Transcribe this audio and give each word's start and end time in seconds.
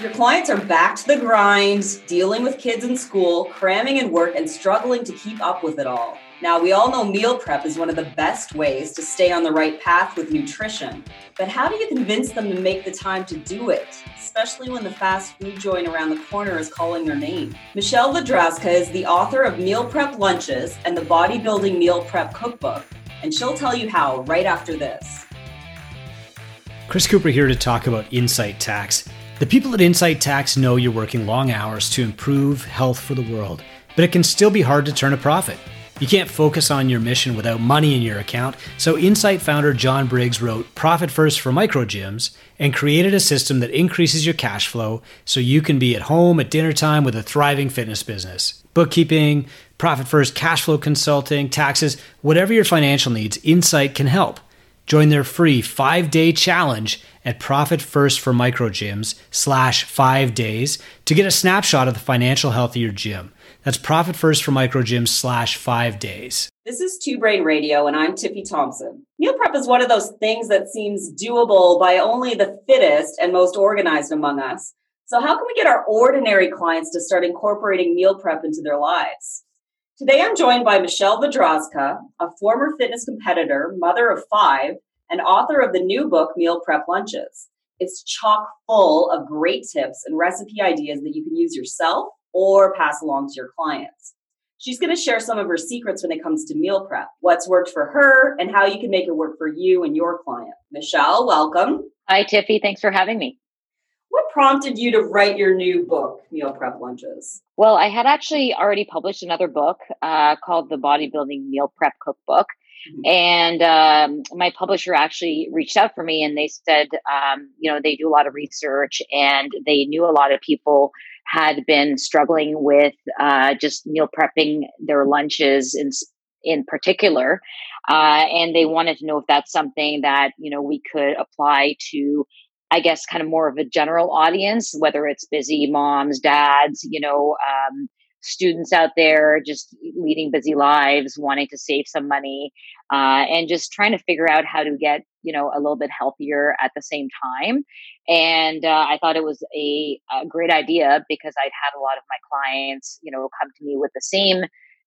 Your 0.00 0.10
clients 0.12 0.50
are 0.50 0.60
back 0.60 0.96
to 0.96 1.06
the 1.06 1.16
grind, 1.16 2.02
dealing 2.06 2.42
with 2.42 2.58
kids 2.58 2.84
in 2.84 2.96
school, 2.96 3.46
cramming 3.46 3.96
in 3.96 4.10
work, 4.10 4.34
and 4.36 4.50
struggling 4.50 5.04
to 5.04 5.12
keep 5.12 5.40
up 5.40 5.62
with 5.62 5.78
it 5.78 5.86
all. 5.86 6.18
Now, 6.42 6.60
we 6.60 6.72
all 6.72 6.90
know 6.90 7.04
meal 7.04 7.38
prep 7.38 7.64
is 7.64 7.78
one 7.78 7.88
of 7.88 7.96
the 7.96 8.12
best 8.16 8.54
ways 8.54 8.92
to 8.92 9.02
stay 9.02 9.32
on 9.32 9.44
the 9.44 9.52
right 9.52 9.80
path 9.80 10.16
with 10.16 10.30
nutrition. 10.30 11.02
But 11.38 11.48
how 11.48 11.68
do 11.68 11.76
you 11.76 11.88
convince 11.88 12.32
them 12.32 12.50
to 12.50 12.60
make 12.60 12.84
the 12.84 12.90
time 12.90 13.24
to 13.26 13.36
do 13.38 13.70
it, 13.70 13.86
especially 14.18 14.68
when 14.68 14.84
the 14.84 14.90
fast 14.90 15.38
food 15.38 15.58
joint 15.58 15.88
around 15.88 16.10
the 16.10 16.22
corner 16.28 16.58
is 16.58 16.68
calling 16.68 17.06
their 17.06 17.16
name? 17.16 17.54
Michelle 17.74 18.12
Vodrazka 18.12 18.70
is 18.70 18.90
the 18.90 19.06
author 19.06 19.42
of 19.42 19.58
Meal 19.58 19.86
Prep 19.86 20.18
Lunches 20.18 20.76
and 20.84 20.94
the 20.94 21.02
Bodybuilding 21.02 21.78
Meal 21.78 22.04
Prep 22.04 22.34
Cookbook, 22.34 22.84
and 23.22 23.32
she'll 23.32 23.56
tell 23.56 23.74
you 23.74 23.88
how 23.88 24.22
right 24.22 24.44
after 24.44 24.76
this. 24.76 25.24
Chris 26.88 27.06
Cooper 27.06 27.30
here 27.30 27.48
to 27.48 27.56
talk 27.56 27.86
about 27.86 28.12
Incite 28.12 28.60
Tax. 28.60 29.08
The 29.40 29.46
people 29.46 29.74
at 29.74 29.80
Incite 29.80 30.20
Tax 30.20 30.56
know 30.56 30.76
you're 30.76 30.92
working 30.92 31.26
long 31.26 31.50
hours 31.50 31.90
to 31.90 32.02
improve 32.02 32.64
health 32.64 33.00
for 33.00 33.14
the 33.14 33.34
world, 33.34 33.64
but 33.96 34.04
it 34.04 34.12
can 34.12 34.22
still 34.22 34.50
be 34.50 34.60
hard 34.60 34.84
to 34.86 34.92
turn 34.92 35.14
a 35.14 35.16
profit. 35.16 35.58
You 35.98 36.06
can't 36.06 36.30
focus 36.30 36.70
on 36.70 36.88
your 36.88 37.00
mission 37.00 37.36
without 37.36 37.60
money 37.60 37.96
in 37.96 38.02
your 38.02 38.18
account, 38.18 38.56
so 38.78 38.96
Incite 38.96 39.40
founder 39.40 39.72
John 39.72 40.06
Briggs 40.06 40.42
wrote 40.42 40.72
Profit 40.74 41.10
First 41.10 41.40
for 41.40 41.52
Micro 41.52 41.84
Gyms 41.84 42.36
and 42.58 42.74
created 42.74 43.14
a 43.14 43.20
system 43.20 43.60
that 43.60 43.70
increases 43.70 44.26
your 44.26 44.34
cash 44.34 44.68
flow 44.68 45.02
so 45.24 45.40
you 45.40 45.62
can 45.62 45.78
be 45.78 45.96
at 45.96 46.02
home 46.02 46.38
at 46.38 46.50
dinner 46.50 46.72
time 46.72 47.02
with 47.02 47.16
a 47.16 47.22
thriving 47.22 47.70
fitness 47.70 48.02
business. 48.02 48.62
Bookkeeping, 48.74 49.46
Profit 49.78 50.06
First 50.06 50.34
cash 50.34 50.62
flow 50.62 50.78
consulting, 50.78 51.48
taxes, 51.48 51.96
whatever 52.22 52.52
your 52.52 52.64
financial 52.64 53.10
needs, 53.10 53.38
Incite 53.38 53.94
can 53.94 54.06
help. 54.06 54.38
Join 54.86 55.08
their 55.08 55.24
free 55.24 55.62
five-day 55.62 56.32
challenge 56.32 57.02
at 57.24 57.40
Profit 57.40 57.80
First 57.80 58.20
for 58.20 58.34
Micro 58.34 58.68
Gyms 58.68 59.18
slash 59.30 59.84
five 59.84 60.34
days 60.34 60.78
to 61.06 61.14
get 61.14 61.24
a 61.24 61.30
snapshot 61.30 61.88
of 61.88 61.94
the 61.94 62.00
financial 62.00 62.50
health 62.50 62.72
of 62.72 62.76
your 62.76 62.92
gym. 62.92 63.32
That's 63.62 63.78
Profit 63.78 64.14
First 64.14 64.44
for 64.44 64.50
Micro 64.50 64.82
Gyms 64.82 65.08
slash 65.08 65.56
five 65.56 65.98
days. 65.98 66.50
This 66.66 66.80
is 66.80 66.98
Two 67.02 67.18
Brain 67.18 67.44
Radio, 67.44 67.86
and 67.86 67.96
I'm 67.96 68.12
Tiffy 68.12 68.46
Thompson. 68.46 69.06
Meal 69.18 69.32
prep 69.34 69.54
is 69.54 69.66
one 69.66 69.80
of 69.80 69.88
those 69.88 70.12
things 70.20 70.48
that 70.48 70.68
seems 70.68 71.10
doable 71.14 71.80
by 71.80 71.96
only 71.96 72.34
the 72.34 72.60
fittest 72.66 73.18
and 73.22 73.32
most 73.32 73.56
organized 73.56 74.12
among 74.12 74.38
us. 74.38 74.74
So, 75.06 75.18
how 75.18 75.34
can 75.36 75.46
we 75.46 75.54
get 75.54 75.66
our 75.66 75.84
ordinary 75.84 76.50
clients 76.50 76.90
to 76.92 77.00
start 77.00 77.24
incorporating 77.24 77.94
meal 77.94 78.18
prep 78.18 78.44
into 78.44 78.60
their 78.62 78.78
lives? 78.78 79.44
Today, 79.96 80.20
I'm 80.20 80.34
joined 80.34 80.64
by 80.64 80.80
Michelle 80.80 81.22
Vodrazka, 81.22 81.98
a 82.18 82.28
former 82.40 82.74
fitness 82.76 83.04
competitor, 83.04 83.74
mother 83.78 84.10
of 84.10 84.24
five, 84.28 84.74
and 85.10 85.20
author 85.20 85.60
of 85.60 85.72
the 85.72 85.80
new 85.80 86.08
book, 86.08 86.32
Meal 86.36 86.60
Prep 86.64 86.86
Lunches. 86.88 87.48
It's 87.80 88.02
chock 88.02 88.48
full 88.66 89.10
of 89.10 89.26
great 89.26 89.64
tips 89.70 90.04
and 90.06 90.16
recipe 90.16 90.62
ideas 90.62 91.00
that 91.02 91.14
you 91.14 91.24
can 91.24 91.36
use 91.36 91.54
yourself 91.54 92.08
or 92.32 92.74
pass 92.74 93.02
along 93.02 93.28
to 93.28 93.34
your 93.36 93.50
clients. 93.58 94.14
She's 94.58 94.78
going 94.78 94.94
to 94.94 95.00
share 95.00 95.20
some 95.20 95.38
of 95.38 95.46
her 95.48 95.58
secrets 95.58 96.02
when 96.02 96.12
it 96.12 96.22
comes 96.22 96.44
to 96.46 96.54
meal 96.54 96.86
prep, 96.86 97.08
what's 97.20 97.48
worked 97.48 97.70
for 97.70 97.86
her, 97.86 98.36
and 98.38 98.50
how 98.50 98.64
you 98.64 98.80
can 98.80 98.90
make 98.90 99.06
it 99.06 99.16
work 99.16 99.36
for 99.36 99.48
you 99.48 99.84
and 99.84 99.94
your 99.94 100.22
client. 100.22 100.54
Michelle, 100.70 101.26
welcome. 101.26 101.90
Hi, 102.08 102.24
Tiffy. 102.24 102.60
Thanks 102.62 102.80
for 102.80 102.90
having 102.90 103.18
me. 103.18 103.38
What 104.08 104.24
prompted 104.32 104.78
you 104.78 104.92
to 104.92 105.00
write 105.00 105.36
your 105.36 105.54
new 105.54 105.84
book, 105.84 106.20
Meal 106.30 106.52
Prep 106.52 106.80
Lunches? 106.80 107.42
Well, 107.56 107.76
I 107.76 107.88
had 107.88 108.06
actually 108.06 108.54
already 108.54 108.84
published 108.84 109.22
another 109.22 109.48
book 109.48 109.78
uh, 110.02 110.36
called 110.36 110.70
The 110.70 110.76
Bodybuilding 110.76 111.48
Meal 111.48 111.72
Prep 111.76 111.94
Cookbook. 112.00 112.46
Mm-hmm. 112.90 113.06
And 113.06 113.62
um, 113.62 114.22
my 114.32 114.52
publisher 114.56 114.94
actually 114.94 115.48
reached 115.52 115.76
out 115.76 115.94
for 115.94 116.04
me 116.04 116.22
and 116.22 116.36
they 116.36 116.48
said, 116.48 116.88
um, 117.10 117.50
you 117.58 117.70
know, 117.70 117.80
they 117.82 117.96
do 117.96 118.08
a 118.08 118.10
lot 118.10 118.26
of 118.26 118.34
research 118.34 119.00
and 119.12 119.50
they 119.66 119.84
knew 119.84 120.04
a 120.04 120.12
lot 120.12 120.32
of 120.32 120.40
people 120.40 120.92
had 121.26 121.64
been 121.66 121.98
struggling 121.98 122.62
with 122.62 122.94
uh, 123.18 123.54
just 123.60 123.86
meal 123.86 124.08
prepping 124.16 124.62
their 124.78 125.06
lunches 125.06 125.74
in 125.74 125.90
in 126.46 126.62
particular, 126.64 127.40
uh, 127.88 128.26
and 128.30 128.54
they 128.54 128.66
wanted 128.66 128.98
to 128.98 129.06
know 129.06 129.16
if 129.16 129.24
that's 129.26 129.50
something 129.50 130.02
that 130.02 130.32
you 130.38 130.50
know 130.50 130.62
we 130.62 130.80
could 130.92 131.14
apply 131.18 131.76
to. 131.90 132.26
I 132.70 132.80
guess 132.80 133.06
kind 133.06 133.22
of 133.22 133.28
more 133.28 133.46
of 133.46 133.56
a 133.56 133.64
general 133.64 134.10
audience, 134.10 134.74
whether 134.76 135.06
it's 135.06 135.26
busy 135.26 135.70
moms, 135.70 136.18
dads, 136.18 136.82
you 136.82 136.98
know, 136.98 137.36
um, 137.46 137.88
students 138.24 138.72
out 138.72 138.90
there 138.96 139.40
just 139.44 139.76
leading 139.96 140.30
busy 140.30 140.54
lives, 140.54 141.16
wanting 141.18 141.48
to 141.50 141.58
save 141.58 141.84
some 141.86 142.08
money, 142.08 142.52
uh, 142.92 143.24
and 143.28 143.48
just 143.48 143.72
trying 143.72 143.92
to 143.92 143.98
figure 144.04 144.28
out 144.30 144.44
how 144.44 144.62
to 144.62 144.76
get 144.78 145.02
you 145.22 145.32
know 145.32 145.50
a 145.54 145.58
little 145.58 145.76
bit 145.76 145.90
healthier 145.96 146.54
at 146.62 146.70
the 146.74 146.82
same 146.82 147.08
time. 147.22 147.64
And 148.08 148.64
uh, 148.64 148.86
I 148.88 148.98
thought 149.00 149.16
it 149.16 149.24
was 149.24 149.42
a, 149.56 149.98
a 150.20 150.26
great 150.26 150.50
idea 150.50 151.04
because 151.08 151.34
I'd 151.38 151.50
had 151.62 151.78
a 151.78 151.80
lot 151.80 151.96
of 151.96 152.04
my 152.10 152.16
clients, 152.30 152.98
you 153.02 153.10
know, 153.10 153.28
come 153.40 153.50
to 153.56 153.64
me 153.64 153.76
with 153.78 153.92
the 153.94 154.02
same 154.02 154.42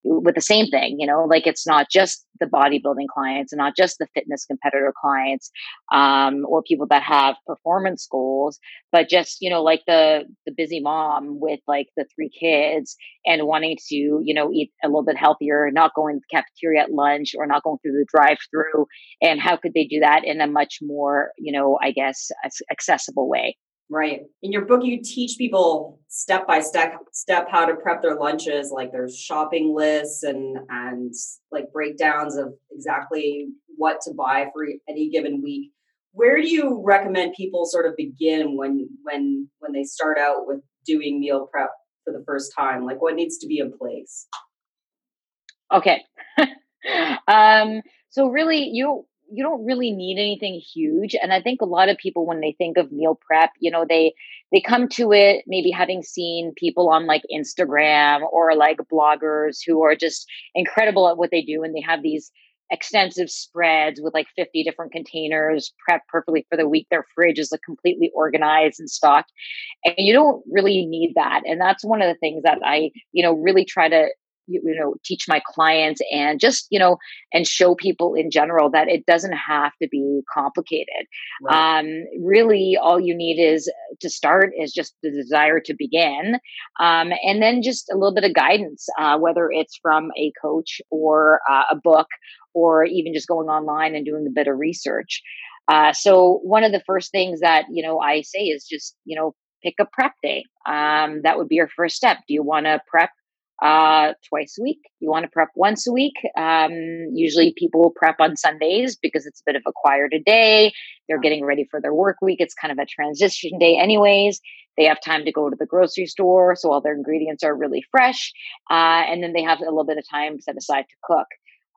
with 0.07 0.35
the 0.35 0.41
same 0.41 0.67
thing, 0.67 0.99
you 0.99 1.07
know, 1.07 1.25
like 1.25 1.45
it's 1.45 1.67
not 1.67 1.87
just 1.91 2.25
the 2.39 2.45
bodybuilding 2.45 3.07
clients 3.13 3.51
and 3.51 3.57
not 3.57 3.75
just 3.75 3.97
the 3.97 4.07
fitness 4.13 4.45
competitor 4.45 4.93
clients 4.99 5.51
um, 5.91 6.45
or 6.47 6.61
people 6.63 6.87
that 6.89 7.03
have 7.03 7.35
performance 7.45 8.07
goals, 8.09 8.59
but 8.91 9.09
just, 9.09 9.37
you 9.41 9.49
know, 9.49 9.61
like 9.61 9.81
the 9.87 10.23
the 10.45 10.53
busy 10.55 10.79
mom 10.79 11.39
with 11.39 11.59
like 11.67 11.87
the 11.97 12.05
three 12.15 12.29
kids 12.29 12.95
and 13.25 13.47
wanting 13.47 13.77
to, 13.89 13.95
you 14.23 14.33
know, 14.33 14.51
eat 14.53 14.71
a 14.83 14.87
little 14.87 15.03
bit 15.03 15.17
healthier, 15.17 15.69
not 15.71 15.93
going 15.95 16.15
to 16.15 16.21
the 16.21 16.37
cafeteria 16.37 16.83
at 16.83 16.91
lunch 16.91 17.33
or 17.37 17.45
not 17.45 17.63
going 17.63 17.77
through 17.81 17.93
the 17.93 18.05
drive 18.13 18.37
through. 18.51 18.85
And 19.21 19.41
how 19.41 19.57
could 19.57 19.73
they 19.73 19.85
do 19.85 19.99
that 19.99 20.23
in 20.23 20.41
a 20.41 20.47
much 20.47 20.79
more, 20.81 21.31
you 21.37 21.51
know, 21.51 21.77
I 21.81 21.91
guess, 21.91 22.29
accessible 22.71 23.27
way? 23.27 23.57
Right. 23.89 24.21
In 24.43 24.51
your 24.51 24.65
book, 24.65 24.81
you 24.83 25.01
teach 25.01 25.37
people 25.37 25.99
step 26.09 26.45
by 26.45 26.59
step 26.59 26.93
step 27.13 27.47
how 27.49 27.65
to 27.65 27.75
prep 27.75 28.01
their 28.01 28.15
lunches. 28.15 28.69
Like 28.69 28.91
there's 28.91 29.17
shopping 29.17 29.73
lists 29.73 30.23
and 30.23 30.57
and 30.69 31.13
like 31.51 31.71
breakdowns 31.71 32.35
of 32.35 32.53
exactly 32.69 33.47
what 33.77 34.01
to 34.01 34.13
buy 34.13 34.49
for 34.53 34.67
any 34.89 35.09
given 35.09 35.41
week. 35.41 35.71
Where 36.11 36.41
do 36.41 36.49
you 36.49 36.81
recommend 36.83 37.35
people 37.37 37.65
sort 37.65 37.85
of 37.85 37.95
begin 37.95 38.57
when 38.57 38.89
when 39.03 39.47
when 39.59 39.71
they 39.71 39.85
start 39.85 40.17
out 40.17 40.47
with 40.47 40.59
doing 40.85 41.21
meal 41.21 41.47
prep 41.49 41.69
for 42.03 42.11
the 42.11 42.23
first 42.25 42.51
time? 42.57 42.85
Like 42.85 43.01
what 43.01 43.15
needs 43.15 43.37
to 43.37 43.47
be 43.47 43.59
in 43.59 43.71
place? 43.71 44.27
Okay. 45.73 46.03
um, 47.27 47.81
so 48.09 48.27
really, 48.27 48.69
you 48.69 49.05
you 49.31 49.43
don't 49.43 49.65
really 49.65 49.91
need 49.91 50.17
anything 50.19 50.61
huge 50.73 51.15
and 51.21 51.33
i 51.33 51.41
think 51.41 51.61
a 51.61 51.65
lot 51.65 51.89
of 51.89 51.97
people 51.97 52.25
when 52.25 52.39
they 52.39 52.55
think 52.57 52.77
of 52.77 52.91
meal 52.91 53.19
prep 53.27 53.51
you 53.59 53.71
know 53.71 53.85
they 53.87 54.13
they 54.51 54.61
come 54.61 54.87
to 54.87 55.11
it 55.11 55.43
maybe 55.47 55.69
having 55.71 56.01
seen 56.01 56.53
people 56.55 56.89
on 56.89 57.05
like 57.05 57.23
instagram 57.33 58.21
or 58.31 58.55
like 58.55 58.77
bloggers 58.91 59.57
who 59.65 59.83
are 59.83 59.95
just 59.95 60.27
incredible 60.55 61.09
at 61.09 61.17
what 61.17 61.31
they 61.31 61.41
do 61.41 61.63
and 61.63 61.75
they 61.75 61.81
have 61.81 62.01
these 62.01 62.31
extensive 62.69 63.29
spreads 63.29 64.01
with 64.01 64.13
like 64.13 64.27
50 64.35 64.63
different 64.63 64.91
containers 64.91 65.73
prepped 65.89 66.01
perfectly 66.09 66.45
for 66.49 66.57
the 66.57 66.67
week. 66.67 66.87
Their 66.91 67.05
fridge 67.15 67.39
is 67.39 67.51
like 67.51 67.61
completely 67.61 68.11
organized 68.13 68.79
and 68.79 68.89
stocked 68.89 69.31
and 69.85 69.95
you 69.97 70.13
don't 70.13 70.43
really 70.51 70.85
need 70.85 71.13
that 71.15 71.41
and 71.45 71.61
that's 71.61 71.85
one 71.85 72.01
of 72.01 72.07
the 72.07 72.19
things 72.19 72.43
that 72.43 72.59
i 72.63 72.91
you 73.11 73.23
know 73.23 73.33
really 73.33 73.65
try 73.65 73.87
to 73.87 74.07
you, 74.47 74.61
know 74.79 74.95
teach 75.03 75.25
my 75.27 75.41
clients 75.45 76.01
and 76.11 76.39
just 76.39 76.67
you 76.69 76.79
know 76.79 76.97
and 77.33 77.47
show 77.47 77.75
people 77.75 78.13
in 78.13 78.31
general 78.31 78.69
that 78.69 78.87
it 78.87 79.05
doesn't 79.05 79.33
have 79.33 79.71
to 79.81 79.87
be 79.89 80.21
complicated. 80.33 80.87
Right. 81.41 81.79
um, 81.79 82.05
really 82.19 82.77
all 82.81 82.99
you 82.99 83.15
need 83.15 83.41
is 83.41 83.71
to 83.99 84.09
start 84.09 84.51
is 84.59 84.73
just 84.73 84.95
the 85.03 85.11
desire 85.11 85.59
to 85.59 85.73
begin 85.77 86.39
um, 86.79 87.11
and 87.23 87.41
then 87.41 87.61
just 87.61 87.89
a 87.91 87.95
little 87.95 88.13
bit 88.13 88.23
of 88.23 88.33
guidance 88.33 88.87
uh, 88.99 89.17
whether 89.17 89.49
it's 89.51 89.77
from 89.81 90.11
a 90.17 90.31
coach 90.41 90.81
or 90.89 91.41
uh, 91.49 91.63
a 91.71 91.75
book 91.75 92.07
or 92.53 92.85
even 92.85 93.13
just 93.13 93.27
going 93.27 93.47
online 93.47 93.95
and 93.95 94.05
doing 94.05 94.25
a 94.25 94.31
bit 94.31 94.47
of 94.47 94.57
research. 94.57 95.21
Uh, 95.67 95.93
so 95.93 96.39
one 96.43 96.63
of 96.63 96.71
the 96.71 96.81
first 96.85 97.11
things 97.11 97.41
that 97.41 97.65
you 97.69 97.83
know 97.83 97.99
i 97.99 98.21
say 98.21 98.39
is 98.39 98.65
just 98.65 98.95
you 99.05 99.15
know 99.15 99.35
pick 99.63 99.75
a 99.79 99.85
prep 99.85 100.13
day. 100.23 100.45
Um, 100.65 101.21
that 101.23 101.37
would 101.37 101.47
be 101.47 101.55
your 101.55 101.69
first 101.69 101.95
step. 101.95 102.17
Do 102.27 102.33
you 102.33 102.43
want 102.43 102.65
to 102.65 102.81
prep 102.87 103.09
uh, 103.61 104.13
twice 104.29 104.57
a 104.59 104.63
week. 104.63 104.79
You 104.99 105.09
want 105.09 105.23
to 105.23 105.29
prep 105.29 105.49
once 105.55 105.87
a 105.87 105.91
week. 105.91 106.13
Um, 106.37 106.71
usually 107.13 107.53
people 107.57 107.91
prep 107.95 108.17
on 108.19 108.35
Sundays 108.35 108.95
because 108.95 109.25
it's 109.25 109.41
a 109.41 109.43
bit 109.45 109.55
of 109.55 109.63
a 109.67 109.71
quieter 109.75 110.09
day. 110.25 110.73
They're 111.07 111.19
getting 111.19 111.43
ready 111.43 111.65
for 111.69 111.81
their 111.81 111.93
work 111.93 112.17
week. 112.21 112.39
It's 112.39 112.53
kind 112.53 112.71
of 112.71 112.77
a 112.77 112.85
transition 112.85 113.57
day, 113.59 113.77
anyways. 113.77 114.39
They 114.77 114.85
have 114.85 115.01
time 115.01 115.25
to 115.25 115.31
go 115.31 115.49
to 115.49 115.55
the 115.59 115.65
grocery 115.65 116.05
store, 116.05 116.55
so 116.55 116.71
all 116.71 116.81
their 116.81 116.93
ingredients 116.93 117.43
are 117.43 117.55
really 117.55 117.83
fresh. 117.89 118.31
Uh, 118.69 119.03
and 119.09 119.23
then 119.23 119.33
they 119.33 119.41
have 119.41 119.59
a 119.59 119.63
little 119.63 119.85
bit 119.85 119.97
of 119.97 120.03
time 120.07 120.39
set 120.39 120.55
aside 120.55 120.83
to 120.83 120.95
cook. 121.03 121.27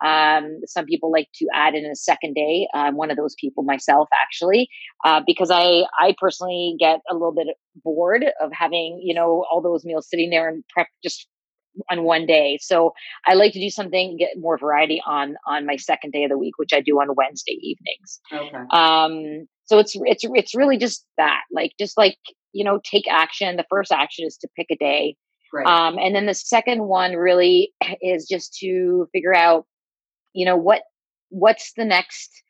Um, 0.04 0.60
some 0.66 0.86
people 0.86 1.10
like 1.10 1.28
to 1.36 1.46
add 1.54 1.74
in 1.74 1.84
a 1.84 1.94
second 1.94 2.34
day. 2.34 2.68
I'm 2.74 2.96
one 2.96 3.10
of 3.10 3.16
those 3.16 3.34
people 3.38 3.64
myself, 3.64 4.08
actually, 4.14 4.68
uh, 5.04 5.20
because 5.26 5.50
I 5.50 5.84
I 5.98 6.14
personally 6.18 6.76
get 6.78 7.00
a 7.10 7.14
little 7.14 7.34
bit 7.34 7.48
bored 7.84 8.24
of 8.40 8.50
having 8.52 9.00
you 9.02 9.14
know 9.14 9.44
all 9.50 9.60
those 9.62 9.84
meals 9.84 10.08
sitting 10.08 10.30
there 10.30 10.48
and 10.48 10.64
prep 10.70 10.88
just 11.04 11.26
on 11.90 12.04
one 12.04 12.26
day. 12.26 12.58
So 12.60 12.92
I 13.26 13.34
like 13.34 13.52
to 13.52 13.60
do 13.60 13.70
something, 13.70 14.16
get 14.16 14.30
more 14.38 14.58
variety 14.58 15.00
on 15.06 15.36
on 15.46 15.66
my 15.66 15.76
second 15.76 16.12
day 16.12 16.24
of 16.24 16.30
the 16.30 16.38
week, 16.38 16.58
which 16.58 16.72
I 16.72 16.80
do 16.80 17.00
on 17.00 17.14
Wednesday 17.16 17.58
evenings. 17.62 18.20
Okay. 18.32 18.64
Um, 18.72 19.46
So 19.66 19.78
it's 19.78 19.92
it's 19.96 20.24
it's 20.24 20.54
really 20.54 20.76
just 20.76 21.06
that, 21.16 21.42
like 21.52 21.72
just 21.78 21.96
like 21.96 22.16
you 22.52 22.64
know, 22.64 22.80
take 22.84 23.06
action. 23.08 23.56
The 23.56 23.66
first 23.70 23.92
action 23.92 24.26
is 24.26 24.36
to 24.38 24.48
pick 24.56 24.66
a 24.72 24.76
day, 24.76 25.16
right. 25.52 25.66
um, 25.66 25.98
and 25.98 26.14
then 26.14 26.26
the 26.26 26.34
second 26.34 26.82
one 26.82 27.12
really 27.12 27.72
is 28.02 28.26
just 28.28 28.54
to 28.58 29.08
figure 29.12 29.34
out, 29.34 29.66
you 30.32 30.44
know, 30.44 30.56
what 30.56 30.82
what's 31.28 31.72
the 31.74 31.84
next 31.84 32.42